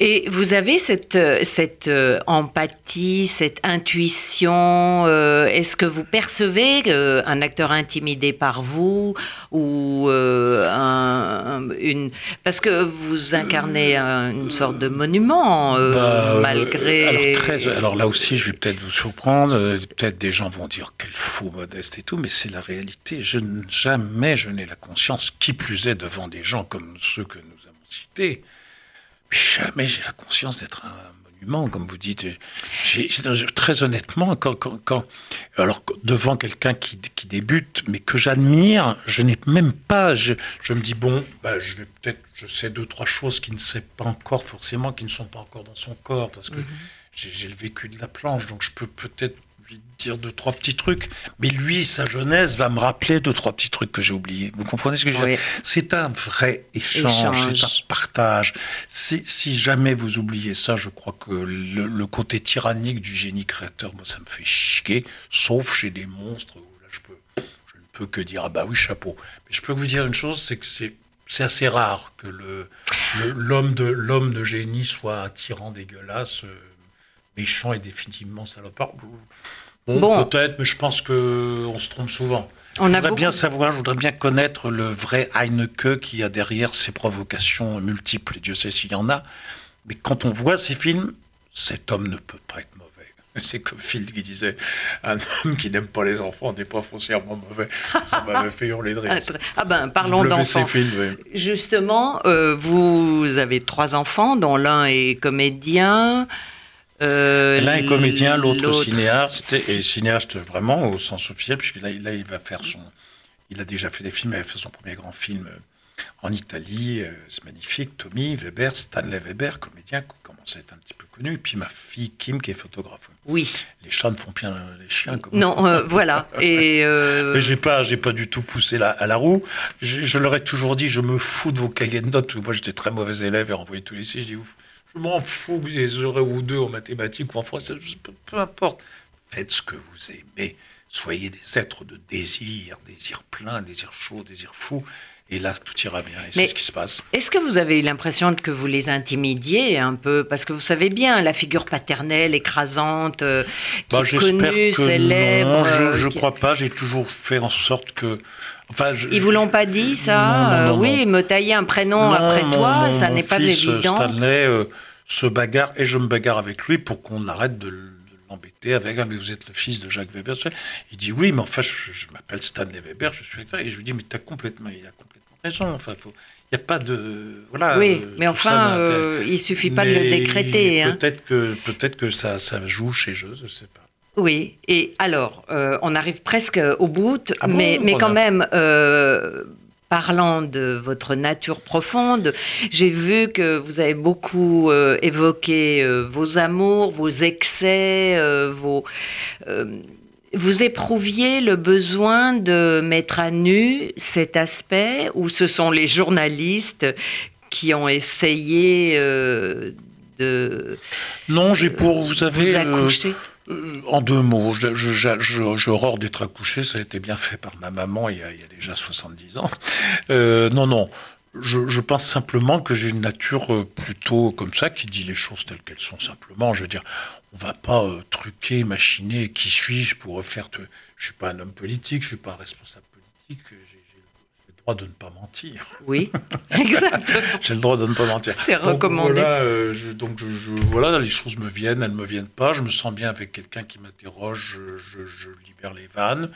Et 0.00 0.24
vous 0.28 0.54
avez 0.54 0.78
cette, 0.78 1.16
euh, 1.16 1.40
cette 1.42 1.88
euh, 1.88 2.20
empathie, 2.28 3.26
cette 3.26 3.58
intuition. 3.64 5.04
euh, 5.06 5.46
Est-ce 5.46 5.76
que 5.76 5.86
vous 5.86 6.04
percevez 6.04 6.82
euh, 6.86 7.20
un 7.26 7.42
acteur 7.42 7.72
intimidé 7.72 8.32
par 8.32 8.62
vous 8.62 9.14
ou 9.50 10.06
euh, 10.08 10.68
un- 10.70 11.68
un- 11.68 11.70
une 11.80 12.10
parce 12.44 12.60
que 12.60 12.82
vous 12.82 13.34
incarnez 13.34 13.96
un- 13.96 14.30
une 14.30 14.50
sorte 14.50 14.78
de 14.78 14.86
monument 14.88 15.74
Bah, 15.74 16.38
malgré. 16.40 17.08
alors, 17.08 17.42
très- 17.42 17.66
alors 17.76 17.96
là 17.96 18.06
aussi, 18.06 18.36
je 18.36 18.46
vais 18.46 18.52
peut-être 18.56 18.78
vous 18.80 18.92
surprendre. 18.92 19.56
Peut-être 19.96 20.18
des 20.18 20.30
gens 20.30 20.48
vont 20.48 20.68
dire 20.68 20.94
quel 20.96 21.10
faux 21.12 21.50
modeste 21.50 21.98
et 21.98 22.02
tout, 22.02 22.16
mais 22.16 22.28
c'est 22.28 22.52
la 22.52 22.60
réalité. 22.60 23.20
Je 23.20 23.40
jamais 23.68 24.36
je 24.36 24.50
n'ai 24.50 24.64
la 24.66 24.76
conscience, 24.76 25.32
qui 25.40 25.52
plus 25.54 25.88
est 25.88 25.96
devant 25.96 26.28
des 26.28 26.44
gens 26.44 26.62
comme 26.62 26.94
ceux 27.00 27.24
que 27.24 27.38
nous 27.38 27.66
avons 27.66 27.74
cités. 27.90 28.42
Jamais 29.30 29.86
j'ai 29.86 30.02
la 30.04 30.12
conscience 30.12 30.60
d'être 30.60 30.84
un 30.86 31.12
monument, 31.40 31.68
comme 31.68 31.86
vous 31.86 31.98
dites. 31.98 32.26
Très 33.54 33.82
honnêtement, 33.82 34.36
quand, 34.36 34.54
quand, 34.54 34.78
quand- 34.84 35.04
alors 35.56 35.82
devant 36.02 36.36
quelqu'un 36.36 36.74
qui, 36.74 36.98
qui 36.98 37.26
débute, 37.26 37.84
mais 37.88 37.98
que 37.98 38.16
j'admire, 38.16 38.96
je 39.06 39.22
n'ai 39.22 39.36
même 39.46 39.72
pas. 39.72 40.14
Je, 40.14 40.34
je 40.62 40.72
me 40.72 40.80
dis 40.80 40.94
bon, 40.94 41.24
bah, 41.42 41.58
je 41.58 41.74
vais 41.74 41.84
peut-être, 41.84 42.20
je 42.34 42.46
sais 42.46 42.70
deux 42.70 42.86
trois 42.86 43.06
choses 43.06 43.40
qui 43.40 43.52
ne 43.52 43.58
sait 43.58 43.82
pas 43.82 44.04
encore 44.04 44.44
forcément, 44.44 44.92
qui 44.92 45.04
ne 45.04 45.10
sont 45.10 45.26
pas 45.26 45.40
encore 45.40 45.64
dans 45.64 45.74
son 45.74 45.94
corps, 45.94 46.30
parce 46.30 46.48
que 46.50 46.56
Mhm. 46.60 46.66
j'ai 47.12 47.48
le 47.48 47.54
vécu 47.54 47.88
de 47.88 47.98
la 47.98 48.08
planche, 48.08 48.46
donc 48.46 48.62
je 48.62 48.70
peux 48.70 48.86
peut-être 48.86 49.36
lui 49.68 49.80
dire 49.98 50.16
deux, 50.18 50.32
trois 50.32 50.52
petits 50.52 50.74
trucs. 50.76 51.10
Mais 51.38 51.48
lui, 51.48 51.84
sa 51.84 52.04
jeunesse 52.06 52.56
va 52.56 52.68
me 52.68 52.78
rappeler 52.78 53.20
deux, 53.20 53.32
trois 53.32 53.52
petits 53.54 53.70
trucs 53.70 53.92
que 53.92 54.00
j'ai 54.02 54.12
oubliés. 54.14 54.52
Vous 54.56 54.64
comprenez 54.64 54.96
ce 54.96 55.04
que 55.04 55.12
je 55.12 55.18
veux 55.18 55.26
dire? 55.28 55.38
C'est 55.62 55.92
un 55.94 56.08
vrai 56.08 56.64
échange, 56.74 57.48
c'est 57.54 57.64
un 57.64 57.86
partage. 57.88 58.54
Si, 58.88 59.22
si 59.26 59.58
jamais 59.58 59.94
vous 59.94 60.18
oubliez 60.18 60.54
ça, 60.54 60.76
je 60.76 60.88
crois 60.88 61.14
que 61.18 61.30
le, 61.32 61.86
le 61.86 62.06
côté 62.06 62.40
tyrannique 62.40 63.00
du 63.00 63.14
génie 63.14 63.44
créateur, 63.44 63.94
moi, 63.94 64.04
ça 64.04 64.18
me 64.20 64.26
fait 64.26 64.44
chier, 64.44 65.04
sauf 65.30 65.74
chez 65.74 65.90
des 65.90 66.06
monstres 66.06 66.56
où 66.56 66.66
là, 66.82 66.88
je, 66.90 67.00
peux, 67.00 67.18
je 67.36 67.76
ne 67.76 67.82
peux 67.92 68.06
que 68.06 68.20
dire, 68.20 68.42
ah 68.44 68.48
bah 68.48 68.64
oui, 68.68 68.74
chapeau. 68.76 69.16
Mais 69.20 69.50
je 69.56 69.60
peux 69.62 69.72
vous 69.72 69.86
dire 69.86 70.06
une 70.06 70.14
chose, 70.14 70.42
c'est 70.42 70.56
que 70.56 70.66
c'est 70.66 70.94
c'est 71.30 71.44
assez 71.44 71.68
rare 71.68 72.14
que 72.16 72.26
le 72.26 72.70
le- 73.20 73.32
l'homme 73.32 73.74
de 73.74 73.84
l'homme 73.84 74.32
de 74.32 74.44
génie 74.44 74.86
soit 74.86 75.24
un 75.24 75.28
tyran 75.28 75.72
dégueulasse, 75.72 76.44
euh, 76.44 76.58
méchant 77.38 77.72
et 77.72 77.78
définitivement 77.78 78.44
salopard. 78.44 78.90
Bon, 79.86 80.00
Bon. 80.00 80.24
peut-être, 80.24 80.58
mais 80.58 80.64
je 80.66 80.76
pense 80.76 81.00
que 81.00 81.64
on 81.66 81.78
se 81.78 81.88
trompe 81.88 82.10
souvent. 82.10 82.46
On 82.80 82.88
je 82.88 82.94
voudrais 82.94 83.10
bien 83.12 83.30
savoir, 83.30 83.72
je 83.72 83.78
voudrais 83.78 83.94
bien 83.94 84.12
connaître 84.12 84.70
le 84.70 84.84
vrai 84.84 85.30
Heineke 85.34 85.98
qui 86.00 86.22
a 86.22 86.28
derrière 86.28 86.74
ces 86.74 86.92
provocations 86.92 87.80
multiples, 87.80 88.38
Dieu 88.40 88.54
sait 88.54 88.70
s'il 88.70 88.92
y 88.92 88.94
en 88.94 89.08
a. 89.08 89.22
Mais 89.86 89.94
quand 89.94 90.24
on 90.26 90.30
voit 90.30 90.58
ces 90.58 90.74
films, 90.74 91.12
cet 91.52 91.90
homme 91.90 92.08
ne 92.08 92.18
peut 92.18 92.38
pas 92.46 92.60
être 92.60 92.76
mauvais. 92.76 92.88
C'est 93.42 93.60
comme 93.60 93.78
Phil 93.78 94.04
qui 94.12 94.22
disait, 94.22 94.56
un 95.04 95.16
homme 95.44 95.56
qui 95.56 95.70
n'aime 95.70 95.86
pas 95.86 96.04
les 96.04 96.20
enfants 96.20 96.52
n'est 96.52 96.64
pas 96.66 96.82
foncièrement 96.82 97.36
mauvais. 97.48 97.68
Ça 98.06 98.22
m'avait 98.26 98.50
fait 98.58 98.66
hurler 98.66 98.94
de 98.94 98.98
rire. 99.00 99.18
ah 99.56 99.64
ben, 99.64 99.88
parlons 99.88 100.24
d'enfants. 100.24 100.66
Oui. 100.74 100.86
Justement, 101.34 102.20
euh, 102.26 102.54
vous 102.54 103.38
avez 103.38 103.60
trois 103.60 103.94
enfants, 103.94 104.36
dont 104.36 104.56
l'un 104.56 104.84
est 104.84 105.18
comédien. 105.20 106.28
Euh, 107.02 107.60
L'un 107.60 107.74
est 107.74 107.84
comédien, 107.84 108.36
l'autre 108.36 108.72
cinéaste, 108.72 109.52
et 109.52 109.82
cinéaste 109.82 110.36
vraiment 110.36 110.90
au 110.90 110.98
sens 110.98 111.30
officiel, 111.30 111.58
puisque 111.58 111.80
là, 111.80 111.90
là, 111.90 112.14
il 112.14 112.24
va 112.24 112.38
faire 112.38 112.64
son. 112.64 112.80
Il 113.50 113.60
a 113.60 113.64
déjà 113.64 113.90
fait 113.90 114.04
des 114.04 114.10
films, 114.10 114.34
il 114.34 114.40
a 114.40 114.44
fait 114.44 114.58
son 114.58 114.70
premier 114.70 114.94
grand 114.94 115.12
film 115.12 115.46
euh, 115.46 115.58
en 116.22 116.32
Italie, 116.32 117.00
euh, 117.00 117.12
c'est 117.28 117.44
magnifique. 117.44 117.96
Tommy 117.96 118.36
Weber, 118.36 118.74
Stanley 118.74 119.18
Weber, 119.18 119.60
comédien, 119.60 120.02
qui 120.02 120.16
commence 120.22 120.56
à 120.56 120.60
être 120.60 120.72
un 120.72 120.76
petit 120.76 120.94
peu 120.94 121.06
connu, 121.14 121.34
et 121.34 121.38
puis 121.38 121.56
ma 121.56 121.68
fille 121.68 122.10
Kim, 122.10 122.40
qui 122.40 122.50
est 122.50 122.54
photographe. 122.54 123.10
Oui. 123.26 123.50
Les 123.84 123.90
chats 123.90 124.10
ne 124.10 124.16
font 124.16 124.32
bien 124.32 124.54
les 124.80 124.88
chiens. 124.88 125.18
Comme 125.18 125.38
Non, 125.38 125.66
euh, 125.66 125.82
voilà. 125.84 126.28
Et 126.40 126.84
euh, 126.84 127.34
Mais 127.34 127.40
j'ai 127.40 127.56
pas, 127.56 127.82
j'ai 127.82 127.96
pas 127.96 128.12
du 128.12 128.28
tout 128.28 128.42
poussé 128.42 128.78
la, 128.78 128.90
à 128.90 129.06
la 129.06 129.16
roue. 129.16 129.44
Je, 129.80 130.02
je 130.02 130.18
leur 130.18 130.34
ai 130.34 130.42
toujours 130.42 130.76
dit, 130.76 130.88
je 130.88 131.00
me 131.00 131.18
fous 131.18 131.52
de 131.52 131.58
vos 131.58 131.68
cahiers 131.68 132.00
de 132.00 132.10
notes. 132.10 132.34
Moi, 132.36 132.52
j'étais 132.52 132.72
très 132.72 132.90
mauvais 132.90 133.26
élève 133.26 133.50
et 133.50 133.54
renvoyé 133.54 133.82
tous 133.82 133.94
les 133.94 134.00
lycées. 134.00 134.22
Je 134.22 134.26
dis, 134.26 134.36
ouf, 134.36 134.56
je 134.94 135.00
m'en 135.00 135.20
fous 135.20 135.60
que 135.60 135.68
ayez 135.68 135.86
heureux 135.86 136.22
ou 136.22 136.42
deux 136.42 136.58
en 136.58 136.68
mathématiques 136.68 137.34
ou 137.34 137.38
en 137.38 137.42
français. 137.42 137.74
peu 138.26 138.38
importe. 138.38 138.82
Faites 139.30 139.50
ce 139.50 139.62
que 139.62 139.76
vous 139.76 140.10
aimez. 140.10 140.56
Soyez 140.88 141.28
des 141.28 141.58
êtres 141.58 141.84
de 141.84 141.96
désir, 142.08 142.78
désir 142.86 143.22
plein, 143.24 143.60
désir 143.60 143.92
chaud, 143.92 144.24
désir 144.24 144.54
fou. 144.54 144.84
Et 145.30 145.38
là, 145.38 145.52
tout 145.52 145.74
ira 145.84 146.00
bien. 146.00 146.16
Et 146.26 146.32
c'est 146.32 146.46
ce 146.46 146.54
qui 146.54 146.64
se 146.64 146.72
passe. 146.72 147.02
Est-ce 147.12 147.30
que 147.30 147.36
vous 147.36 147.58
avez 147.58 147.80
eu 147.80 147.82
l'impression 147.82 148.34
que 148.34 148.50
vous 148.50 148.66
les 148.66 148.88
intimidiez 148.88 149.78
un 149.78 149.94
peu? 149.94 150.24
Parce 150.24 150.46
que 150.46 150.54
vous 150.54 150.60
savez 150.60 150.88
bien, 150.88 151.20
la 151.20 151.34
figure 151.34 151.66
paternelle 151.66 152.34
écrasante, 152.34 153.20
euh, 153.20 153.44
qui 153.44 153.96
bah, 153.96 154.02
est 154.10 154.16
connue, 154.16 154.72
célèbre. 154.72 155.50
Non, 155.50 155.64
je 155.64 155.82
euh, 155.82 156.04
ne 156.04 156.08
qui- 156.08 156.16
crois 156.16 156.34
pas. 156.34 156.54
J'ai 156.54 156.70
toujours 156.70 157.06
fait 157.06 157.38
en 157.38 157.50
sorte 157.50 157.92
que. 157.92 158.18
Enfin, 158.70 158.94
je, 158.94 159.08
Ils 159.12 159.20
vous 159.20 159.30
l'ont 159.30 159.48
pas 159.48 159.66
dit, 159.66 159.96
ça? 159.96 160.16
Non, 160.16 160.32
non, 160.32 160.52
Euh, 160.52 160.68
non, 160.68 160.80
Oui, 160.80 161.04
me 161.04 161.20
tailler 161.22 161.52
un 161.52 161.64
prénom 161.64 162.08
Non, 162.08 162.12
après 162.12 162.42
toi, 162.50 162.90
ça 162.92 163.10
n'est 163.10 163.22
pas 163.22 163.36
euh, 163.38 163.48
évident. 163.48 163.96
Stanley 163.96 164.46
euh, 164.46 164.64
se 165.04 165.26
bagarre 165.26 165.72
et 165.76 165.84
je 165.84 165.98
me 165.98 166.06
bagarre 166.06 166.38
avec 166.38 166.66
lui 166.68 166.78
pour 166.78 167.02
qu'on 167.02 167.28
arrête 167.28 167.58
de, 167.58 167.68
l'embêter 168.30 168.74
avec. 168.74 168.98
Ah, 168.98 169.04
mais 169.06 169.16
vous 169.16 169.32
êtes 169.32 169.46
le 169.48 169.54
fils 169.54 169.80
de 169.80 169.88
Jacques 169.90 170.12
Weber. 170.12 170.36
Il 170.90 170.96
dit 170.96 171.12
oui, 171.12 171.32
mais 171.32 171.42
enfin, 171.42 171.62
je, 171.62 171.92
je 171.92 172.06
m'appelle 172.12 172.42
Stanley 172.42 172.80
Weber, 172.80 173.12
je 173.12 173.24
suis 173.24 173.40
acteur. 173.42 173.60
Et 173.60 173.68
je 173.68 173.76
lui 173.76 173.84
dis 173.84 173.92
mais 173.92 174.02
t'as 174.08 174.18
complètement, 174.18 174.70
il 174.70 174.86
a 174.86 174.90
complètement 174.90 175.07
raison. 175.48 175.72
Enfin, 175.72 175.94
faut- 175.98 176.12
il 176.50 176.56
n'y 176.56 176.62
a 176.62 176.66
pas 176.66 176.78
de 176.78 177.44
voilà. 177.50 177.78
oui, 177.78 178.00
euh, 178.02 178.14
mais 178.18 178.26
enfin, 178.26 178.78
euh, 178.78 179.22
il 179.26 179.38
suffit 179.38 179.70
pas 179.70 179.84
de 179.84 179.90
le 179.90 180.10
décréter. 180.10 180.82
hein. 180.82 180.96
Peut-être 180.98 181.22
que 181.24 181.54
peut-être 181.66 181.96
que 181.96 182.10
ça 182.10 182.38
ça 182.38 182.62
joue 182.64 182.92
chez 182.92 183.12
eux, 183.12 183.34
je 183.42 183.46
sais 183.46 183.66
pas. 183.66 183.84
Oui, 184.16 184.54
et 184.66 184.94
alors, 184.98 185.44
euh, 185.50 185.78
on 185.82 185.94
arrive 185.94 186.22
presque 186.22 186.58
au 186.78 186.88
bout, 186.88 187.32
Ah 187.40 187.46
bon, 187.46 187.56
mais, 187.56 187.78
mais 187.82 187.92
quand 187.92 188.08
même, 188.12 188.46
euh, 188.52 189.44
parlant 189.90 190.42
de 190.42 190.72
votre 190.82 191.14
nature 191.14 191.60
profonde, 191.60 192.32
j'ai 192.70 192.88
vu 192.88 193.28
que 193.28 193.56
vous 193.56 193.78
avez 193.80 193.94
beaucoup 193.94 194.72
évoqué 195.02 195.86
vos 196.08 196.36
amours, 196.38 196.90
vos 196.92 197.08
excès, 197.10 198.18
vos... 198.48 198.84
vous 200.34 200.62
éprouviez 200.62 201.40
le 201.40 201.56
besoin 201.56 202.34
de 202.34 202.80
mettre 202.84 203.18
à 203.18 203.30
nu 203.30 203.92
cet 203.96 204.36
aspect, 204.36 205.10
ou 205.14 205.28
ce 205.28 205.46
sont 205.46 205.70
les 205.70 205.86
journalistes 205.86 206.86
qui 207.50 207.72
ont 207.74 207.88
essayé 207.88 208.98
euh, 208.98 209.72
de 210.18 210.78
Non, 211.28 211.54
j'ai 211.54 211.70
pour 211.70 212.02
vous 212.02 212.14
savez 212.14 212.44
vous 212.44 212.56
euh, 212.56 212.60
accoucher? 212.60 213.14
Euh, 213.50 213.80
en 213.86 214.02
deux 214.02 214.20
mots, 214.20 214.54
je- 214.60 214.74
je- 214.74 214.90
je- 214.92 215.18
je- 215.20 215.56
j'ai 215.56 215.70
horreur 215.70 215.96
d'être 215.96 216.22
accouché, 216.22 216.62
ça 216.62 216.76
a 216.78 216.82
été 216.82 217.00
bien 217.00 217.16
fait 217.16 217.38
par 217.38 217.52
ma 217.62 217.70
maman 217.70 218.10
il 218.10 218.18
y 218.18 218.22
a, 218.22 218.30
il 218.30 218.38
y 218.40 218.44
a 218.44 218.48
déjà 218.48 218.74
70 218.74 219.38
ans. 219.38 219.50
Euh, 220.10 220.50
non, 220.50 220.66
non, 220.66 220.90
je, 221.40 221.66
je 221.68 221.80
pense 221.80 222.04
simplement 222.04 222.60
que 222.60 222.74
j'ai 222.74 222.90
une 222.90 223.00
nature 223.00 223.66
plutôt 223.74 224.32
comme 224.32 224.52
ça, 224.52 224.68
qui 224.68 224.86
dit 224.86 225.04
les 225.04 225.14
choses 225.14 225.46
telles 225.46 225.62
qu'elles 225.62 225.78
sont 225.80 225.98
simplement. 225.98 226.52
Je 226.52 226.62
veux 226.62 226.68
dire, 226.68 226.82
on 227.32 227.38
va 227.46 227.54
pas 227.54 227.82
euh, 227.84 228.02
truquer, 228.30 228.64
machiner, 228.64 229.30
qui 229.30 229.50
suis-je 229.50 229.96
pour 229.96 230.24
faire... 230.24 230.50
te- 230.50 230.60
Je 230.96 231.06
suis 231.06 231.14
pas 231.14 231.30
un 231.30 231.38
homme 231.40 231.52
politique, 231.52 232.02
je 232.02 232.08
suis 232.08 232.16
pas 232.16 232.32
un 232.32 232.36
responsable 232.36 232.84
politique, 232.92 233.44
j'ai 233.50 233.78
le 234.48 234.54
droit 234.62 234.74
de 234.74 234.84
ne 234.84 234.90
pas 234.92 235.10
mentir. 235.10 235.66
Oui, 235.86 236.10
exactement. 236.50 237.38
J'ai 237.40 237.54
le 237.54 237.60
droit 237.60 237.76
de 237.78 237.86
ne 237.86 237.94
pas 237.94 238.04
mentir. 238.06 238.34
C'est 238.38 238.56
recommandé. 238.56 239.12
Voilà, 239.14 239.40
euh, 239.40 239.72
je- 239.74 239.92
donc 239.92 240.18
je, 240.18 240.28
je- 240.28 240.50
voilà, 240.50 240.98
les 240.98 241.08
choses 241.08 241.38
me 241.38 241.48
viennent, 241.48 241.82
elles 241.82 241.90
me 241.92 242.04
viennent 242.04 242.28
pas. 242.28 242.52
Je 242.52 242.60
me 242.62 242.68
sens 242.70 242.92
bien 242.94 243.08
avec 243.08 243.32
quelqu'un 243.32 243.62
qui 243.62 243.78
m'interroge, 243.78 244.58
je 244.92 245.28
libère 245.46 245.72
les 245.72 245.86
vannes. 245.86 246.30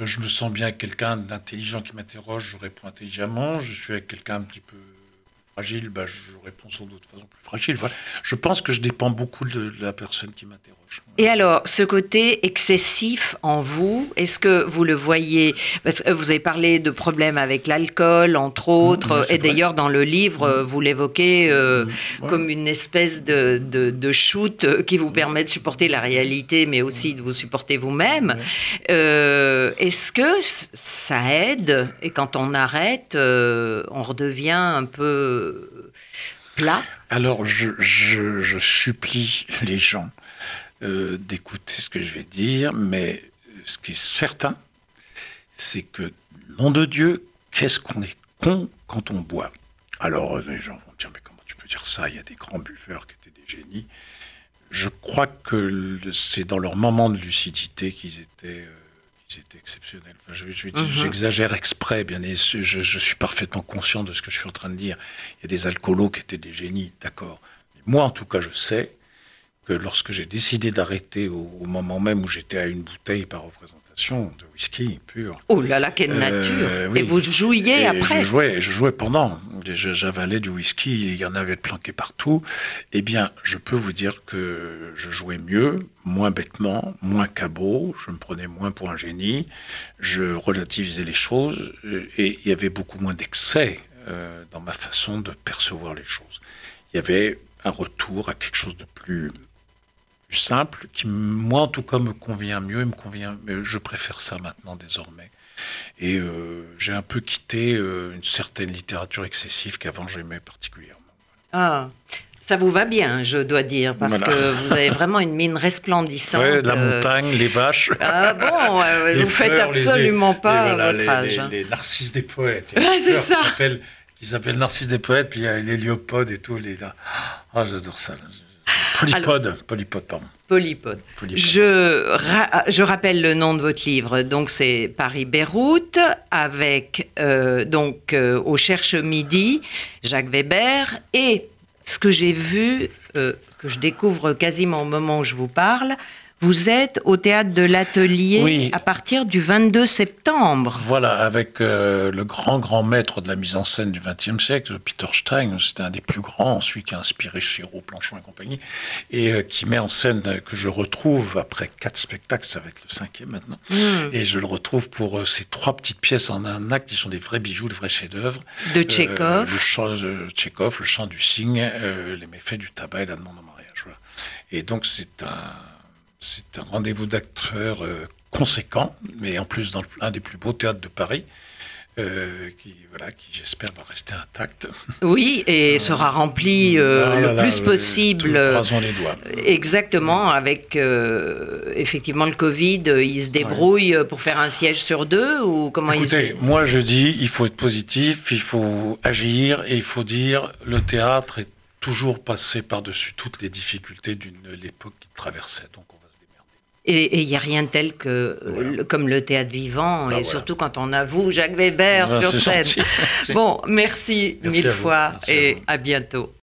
Euh, 0.00 0.06
Je 0.06 0.18
me 0.20 0.26
sens 0.26 0.50
bien 0.52 0.66
avec 0.66 0.78
quelqu'un 0.78 1.16
d'intelligent 1.16 1.80
qui 1.82 1.94
m'interroge, 1.94 2.44
je 2.50 2.56
réponds 2.56 2.88
intelligemment. 2.88 3.58
Je 3.60 3.72
suis 3.72 3.92
avec 3.92 4.08
quelqu'un 4.08 4.36
un 4.36 4.42
petit 4.42 4.60
peu 4.60 4.76
fragile, 5.56 5.88
bah, 5.88 6.04
je 6.04 6.44
réponds 6.44 6.68
sans 6.70 6.84
doute 6.84 7.02
de 7.02 7.06
façon 7.06 7.24
plus 7.26 7.42
fragile. 7.42 7.76
Voilà. 7.76 7.94
Je 8.22 8.34
pense 8.34 8.60
que 8.60 8.72
je 8.72 8.80
dépends 8.82 9.08
beaucoup 9.08 9.46
de, 9.46 9.70
de 9.70 9.80
la 9.82 9.94
personne 9.94 10.30
qui 10.36 10.44
m'interroge. 10.44 10.76
Et 11.18 11.28
alors, 11.28 11.62
ce 11.64 11.82
côté 11.82 12.44
excessif 12.44 13.36
en 13.42 13.60
vous, 13.60 14.12
est-ce 14.16 14.38
que 14.38 14.64
vous 14.64 14.84
le 14.84 14.92
voyez? 14.92 15.54
Parce 15.82 16.02
que 16.02 16.10
vous 16.10 16.30
avez 16.30 16.40
parlé 16.40 16.78
de 16.78 16.90
problèmes 16.90 17.38
avec 17.38 17.66
l'alcool, 17.66 18.36
entre 18.36 18.68
autres, 18.68 19.16
Mmh, 19.16 19.20
oui, 19.20 19.24
c'est 19.28 19.34
et 19.34 19.38
d'ailleurs, 19.38 19.72
dans 19.74 19.88
le 19.88 20.04
livre, 20.04 20.42
euh, 20.42 20.62
vous 20.62 20.80
l'évoquez 20.80 21.50
euh, 21.50 21.86
comme 22.28 22.50
une 22.50 22.68
espèce 22.68 23.24
de, 23.24 23.58
de, 23.58 23.90
de 23.90 24.12
shoot 24.12 24.84
qui 24.84 24.98
vous 24.98 25.10
permet 25.10 25.42
de 25.42 25.48
supporter 25.48 25.88
la 25.88 26.00
réalité, 26.00 26.66
mais 26.66 26.82
aussi 26.82 27.14
de 27.14 27.22
vous 27.22 27.32
supporter 27.32 27.78
vous-même. 27.78 28.36
Euh, 28.90 29.72
est-ce 29.78 30.12
que 30.12 30.40
ça 30.42 31.32
aide? 31.32 31.88
Et 32.02 32.10
quand 32.10 32.36
on 32.36 32.52
arrête, 32.52 33.14
euh, 33.14 33.82
on 33.90 34.02
redevient 34.02 34.50
un 34.50 34.84
peu 34.84 35.45
plat. 36.56 36.82
Alors, 37.10 37.44
je, 37.44 38.58
supplie 38.58 39.46
les 39.62 39.78
gens 39.78 40.10
euh, 40.82 41.16
d'écouter 41.18 41.74
ce 41.74 41.88
que 41.88 42.00
je 42.00 42.14
vais 42.14 42.24
dire, 42.24 42.72
mais 42.72 43.22
ce 43.64 43.78
qui 43.78 43.92
est 43.92 43.98
certain, 43.98 44.56
c'est 45.56 45.82
que, 45.82 46.12
nom 46.58 46.70
de 46.70 46.84
Dieu, 46.84 47.26
qu'est-ce 47.50 47.80
qu'on 47.80 48.02
est 48.02 48.16
con 48.40 48.68
quand 48.86 49.10
on 49.10 49.20
boit? 49.20 49.52
Alors, 50.00 50.36
euh, 50.36 50.44
les 50.46 50.60
gens 50.60 50.74
vont 50.74 50.92
dire, 50.98 51.10
mais 51.12 51.20
comment 51.22 51.40
tu 51.46 51.56
peux 51.56 51.68
dire 51.68 51.86
ça? 51.86 52.08
Il 52.08 52.16
y 52.16 52.18
a 52.18 52.22
des 52.22 52.34
grands 52.34 52.58
buveurs 52.58 53.06
qui 53.06 53.14
étaient 53.14 53.40
des 53.40 53.46
génies. 53.48 53.86
Je 54.70 54.88
crois 54.88 55.26
que 55.26 56.00
c'est 56.12 56.44
dans 56.44 56.58
leur 56.58 56.76
moment 56.76 57.08
de 57.08 57.16
lucidité 57.16 57.92
qu'ils 57.92 58.20
étaient, 58.20 58.64
euh, 58.66 58.74
qu'ils 59.28 59.40
étaient 59.40 59.58
exceptionnels. 59.58 60.14
Enfin, 60.24 60.34
je- 60.34 60.50
je- 60.50 60.68
Mhm. 60.68 60.88
J'exagère 61.02 61.52
exprès, 61.54 62.04
bien 62.04 62.22
et 62.22 62.34
je, 62.36 62.62
je 62.62 62.98
suis 62.98 63.16
parfaitement 63.16 63.62
conscient 63.62 64.04
de 64.04 64.12
ce 64.12 64.22
que 64.22 64.30
je 64.30 64.38
suis 64.38 64.48
en 64.48 64.52
train 64.52 64.70
de 64.70 64.76
dire. 64.76 64.96
Il 65.38 65.42
y 65.42 65.46
a 65.46 65.48
des 65.48 65.66
alcoolos 65.66 66.10
qui 66.10 66.20
étaient 66.20 66.38
des 66.38 66.52
génies, 66.52 66.92
d'accord. 67.00 67.40
Mais 67.74 67.82
Moi, 67.86 68.04
en 68.04 68.10
tout 68.10 68.24
cas, 68.24 68.40
je 68.40 68.50
sais 68.50 68.92
que 69.64 69.72
lorsque 69.72 70.12
j'ai 70.12 70.26
décidé 70.26 70.70
d'arrêter 70.70 71.28
au, 71.28 71.40
au 71.60 71.66
moment 71.66 71.98
même 71.98 72.24
où 72.24 72.28
j'étais 72.28 72.58
à 72.58 72.66
une 72.66 72.82
bouteille 72.82 73.26
par 73.26 73.42
représentation 73.42 73.82
de 73.96 74.44
whisky 74.52 75.00
pur, 75.06 75.40
Oh 75.48 75.62
là 75.62 75.78
là, 75.78 75.90
quelle 75.90 76.10
Euh, 76.12 76.18
nature 76.18 76.90
oui. 76.92 76.98
Et 76.98 77.02
vous 77.02 77.20
jouiez 77.20 77.80
et 77.80 77.86
après 77.86 78.22
Je 78.22 78.28
jouais, 78.28 78.60
je 78.60 78.70
jouais 78.70 78.92
pendant. 78.92 79.40
J'avalais 79.64 80.38
du 80.38 80.50
whisky, 80.50 81.08
et 81.08 81.12
il 81.12 81.16
y 81.16 81.24
en 81.24 81.34
avait 81.34 81.56
de 81.56 81.60
planqué 81.62 81.92
partout. 81.92 82.42
Eh 82.92 83.00
bien, 83.00 83.30
je 83.42 83.56
peux 83.56 83.74
vous 83.74 83.94
dire 83.94 84.22
que 84.26 84.92
je 84.96 85.10
jouais 85.10 85.38
mieux, 85.38 85.78
moins 86.04 86.30
bêtement, 86.30 86.94
moins 87.00 87.26
cabot, 87.26 87.96
je 88.04 88.10
me 88.12 88.18
prenais 88.18 88.46
moins 88.46 88.70
pour 88.70 88.90
un 88.90 88.98
génie, 88.98 89.48
je 89.98 90.34
relativisais 90.34 91.02
les 91.04 91.14
choses, 91.14 91.72
euh, 91.86 92.06
et 92.18 92.38
il 92.44 92.48
y 92.48 92.52
avait 92.52 92.68
beaucoup 92.68 92.98
moins 92.98 93.14
d'excès 93.14 93.80
euh, 94.08 94.44
dans 94.50 94.60
ma 94.60 94.72
façon 94.72 95.20
de 95.20 95.30
percevoir 95.44 95.94
les 95.94 96.04
choses. 96.04 96.40
Il 96.92 96.96
y 96.96 97.00
avait 97.00 97.38
un 97.64 97.70
retour 97.70 98.28
à 98.28 98.34
quelque 98.34 98.56
chose 98.56 98.76
de 98.76 98.84
plus, 98.94 99.32
plus 100.28 100.38
simple, 100.38 100.86
qui, 100.92 101.06
moi 101.06 101.62
en 101.62 101.68
tout 101.68 101.82
cas, 101.82 101.98
me 101.98 102.12
convient 102.12 102.60
mieux, 102.60 102.80
et 102.80 102.84
me 102.84 102.92
convient, 102.92 103.38
mais 103.44 103.54
je 103.62 103.78
préfère 103.78 104.20
ça 104.20 104.38
maintenant 104.38 104.76
désormais. 104.76 105.30
Et 105.98 106.18
euh, 106.18 106.64
j'ai 106.78 106.92
un 106.92 107.02
peu 107.02 107.20
quitté 107.20 107.74
euh, 107.74 108.12
une 108.14 108.24
certaine 108.24 108.70
littérature 108.70 109.24
excessive 109.24 109.78
qu'avant 109.78 110.06
j'aimais 110.08 110.40
particulièrement. 110.40 111.00
Ah, 111.52 111.88
ça 112.42 112.56
vous 112.56 112.70
va 112.70 112.84
bien, 112.84 113.22
je 113.22 113.38
dois 113.38 113.62
dire, 113.62 113.94
parce 113.96 114.18
Voilà. 114.18 114.26
que 114.26 114.52
vous 114.52 114.72
avez 114.72 114.90
vraiment 114.90 115.18
une 115.20 115.34
mine 115.34 115.56
resplendissante. 115.56 116.42
Ouais, 116.42 116.60
la 116.60 116.74
euh, 116.74 116.96
montagne, 116.96 117.30
les 117.32 117.48
vaches. 117.48 117.90
Ah 118.00 118.34
bon, 118.34 118.82
euh, 118.82 119.14
vous 119.22 119.26
faites 119.30 119.52
fleurs, 119.54 119.72
les- 119.72 119.88
absolument 119.88 120.32
les- 120.32 120.40
pas 120.40 120.62
voilà, 120.74 120.86
votre 120.92 120.98
les, 120.98 121.08
âge. 121.08 121.28
les- 121.32 121.38
hein. 121.38 121.48
les 121.50 121.64
narcisses 121.64 122.12
des 122.12 122.22
poètes. 122.22 122.74
Il 122.76 122.82
y 122.82 122.86
a 122.86 122.90
Ouais, 122.90 122.98
une 122.98 123.04
c'est 123.04 123.22
ça. 123.22 123.40
Qui 124.16 124.26
s'appelle, 124.26 124.56
Narcisse 124.58 124.88
des 124.88 124.98
poètes, 124.98 125.30
puis 125.30 125.40
il 125.40 125.42
y 125.44 125.48
a 125.48 125.58
les 125.58 125.76
liopodes 125.76 126.30
et 126.30 126.38
tout. 126.38 126.56
Les... 126.56 126.78
Ah, 127.54 127.64
j'adore 127.66 127.98
ça. 128.00 128.14
Polypode, 129.00 129.56
polypode, 129.66 130.04
pardon. 130.04 130.26
Polypode. 130.48 131.00
Polypode. 131.18 131.38
Je, 131.38 132.12
ra- 132.14 132.64
je 132.68 132.82
rappelle 132.82 133.20
le 133.20 133.34
nom 133.34 133.54
de 133.54 133.60
votre 133.60 133.82
livre. 133.84 134.22
Donc 134.22 134.48
c'est 134.50 134.92
Paris-Beyrouth 134.96 135.98
avec 136.30 137.10
euh, 137.18 137.64
donc 137.64 138.12
euh, 138.12 138.40
au 138.44 138.56
Cherche 138.56 138.94
Midi 138.94 139.60
Jacques 140.02 140.28
Weber 140.30 140.98
et 141.12 141.46
ce 141.84 141.98
que 141.98 142.10
j'ai 142.10 142.32
vu 142.32 142.88
euh, 143.16 143.32
que 143.58 143.68
je 143.68 143.78
découvre 143.78 144.32
quasiment 144.32 144.82
au 144.82 144.84
moment 144.86 145.18
où 145.20 145.24
je 145.24 145.34
vous 145.34 145.48
parle. 145.48 145.94
Vous 146.40 146.68
êtes 146.68 147.00
au 147.04 147.16
théâtre 147.16 147.54
de 147.54 147.62
l'Atelier 147.62 148.42
Oui. 148.44 148.70
à 148.74 148.78
partir 148.78 149.24
du 149.24 149.40
22 149.40 149.86
septembre. 149.86 150.78
Voilà, 150.86 151.12
avec 151.24 151.62
euh, 151.62 152.12
le 152.12 152.24
grand, 152.26 152.58
grand 152.58 152.82
maître 152.82 153.22
de 153.22 153.28
la 153.28 153.36
mise 153.36 153.56
en 153.56 153.64
scène 153.64 153.90
du 153.90 154.00
XXe 154.00 154.38
siècle, 154.44 154.78
Peter 154.78 155.06
Stein, 155.14 155.56
c'était 155.58 155.82
un 155.82 155.88
des 155.90 156.02
plus 156.02 156.20
grands, 156.20 156.60
celui 156.60 156.82
qui 156.82 156.94
a 156.94 156.98
inspiré 156.98 157.40
Chéreau, 157.40 157.80
Planchon 157.80 158.18
et 158.18 158.20
compagnie, 158.20 158.60
et 159.10 159.32
euh, 159.32 159.42
qui 159.42 159.64
met 159.64 159.78
en 159.78 159.88
scène, 159.88 160.22
euh, 160.26 160.38
que 160.40 160.56
je 160.56 160.68
retrouve 160.68 161.38
après 161.38 161.70
quatre 161.80 161.96
spectacles, 161.96 162.44
ça 162.46 162.60
va 162.60 162.68
être 162.68 162.82
le 162.86 162.92
cinquième 162.94 163.30
maintenant, 163.30 163.58
Hmm. 163.70 164.10
et 164.12 164.26
je 164.26 164.38
le 164.38 164.46
retrouve 164.46 164.90
pour 164.90 165.18
euh, 165.20 165.24
ces 165.24 165.44
trois 165.46 165.74
petites 165.74 166.00
pièces 166.02 166.28
en 166.28 166.44
un 166.44 166.70
acte, 166.70 166.90
qui 166.90 166.96
sont 166.96 167.08
des 167.08 167.18
vrais 167.18 167.40
bijoux, 167.40 167.68
de 167.70 167.74
vrais 167.74 167.88
chefs-d'œuvre. 167.88 168.42
De 168.74 168.82
Tchekhov. 168.82 169.50
le 169.50 169.58
chant 170.84 171.04
le 171.04 171.08
du 171.08 171.20
cygne, 171.20 171.66
les 172.20 172.26
méfaits 172.26 172.58
du 172.58 172.70
tabac 172.70 173.02
et 173.04 173.06
la 173.06 173.16
demande 173.16 173.38
en 173.38 173.42
mariage. 173.42 173.72
voilà. 173.84 173.98
Et 174.52 174.62
donc 174.62 174.84
c'est 174.84 175.22
un, 175.22 175.26
c'est 176.20 176.58
un 176.58 176.62
rendez-vous 176.62 177.06
d'acteurs 177.06 177.84
euh, 177.84 178.06
conséquent, 178.30 178.94
mais 179.20 179.38
en 179.38 179.44
plus 179.44 179.70
dans 179.72 179.82
le- 179.82 179.88
un 180.00 180.10
des 180.10 180.20
plus 180.20 180.38
beaux 180.38 180.52
théâtres 180.52 180.80
de 180.80 180.88
Paris. 180.88 181.24
euh, 181.98 182.50
qui, 182.58 182.74
voilà, 182.90 183.10
qui 183.10 183.28
j'espère 183.32 183.70
va 183.74 183.82
rester 183.82 184.12
intact. 184.12 184.68
Oui, 185.00 185.42
et 185.46 185.78
sera 185.78 186.10
rempli 186.10 186.76
euh, 186.76 187.04
Ah 187.06 187.14
là 187.14 187.20
le 187.30 187.34
là, 187.36 187.42
plus 187.42 187.60
possible. 187.60 188.32
Croisons 188.50 188.80
les 188.80 188.92
doigts. 188.92 189.16
Exactement, 189.46 190.28
avec 190.28 190.76
effectivement 191.74 192.26
le 192.26 192.34
Covid, 192.34 192.82
ils 192.86 193.22
se 193.24 193.30
débrouillent 193.30 193.96
pour 194.10 194.20
faire 194.20 194.38
un 194.38 194.50
siège 194.50 194.82
sur 194.82 195.06
deux 195.06 195.40
ou 195.42 195.70
comment 195.70 195.92
ils 195.92 196.02
Écoutez, 196.02 196.34
moi 196.42 196.66
je 196.66 196.80
dis, 196.80 197.16
il 197.18 197.28
faut 197.28 197.46
être 197.46 197.56
positif, 197.56 198.30
il 198.30 198.40
faut 198.42 198.98
agir 199.02 199.64
et 199.66 199.76
il 199.76 199.82
faut 199.82 200.04
dire, 200.04 200.52
le 200.66 200.82
théâtre 200.82 201.38
est 201.38 201.48
toujours 201.80 202.22
passé 202.22 202.60
par-dessus 202.60 203.14
toutes 203.14 203.40
les 203.40 203.48
difficultés 203.48 204.16
d'une 204.16 204.36
l'époque 204.60 204.92
qu'il 205.00 205.10
traversait. 205.16 205.68
Donc 205.72 205.84
on 205.90 205.96
va 205.96 206.08
se 206.12 206.18
démerder. 206.20 206.58
Et 206.88 207.20
il 207.22 207.26
n'y 207.26 207.34
a 207.34 207.40
rien 207.40 207.64
de 207.64 207.68
tel 207.68 207.94
que 207.94 208.36
Voilà. 208.46 208.84
comme 208.84 209.08
le 209.08 209.20
théâtre 209.20 209.50
vivant, 209.50 210.04
Bah 210.04 210.04
et 210.04 210.08
voilà. 210.08 210.22
surtout 210.24 210.54
quand 210.54 210.78
on 210.78 210.92
a 210.92 211.04
vous, 211.04 211.32
Jacques 211.32 211.56
Weber, 211.56 212.06
Ah, 212.10 212.20
sur 212.20 212.30
scène. 212.40 212.64
gentil. 212.64 212.82
Bon, 213.34 213.60
merci, 213.66 214.38
Merci 214.42 214.62
mille 214.62 214.70
fois 214.70 215.08
Merci 215.14 215.32
et 215.32 215.56
à 215.66 215.76
bientôt. 215.78 216.32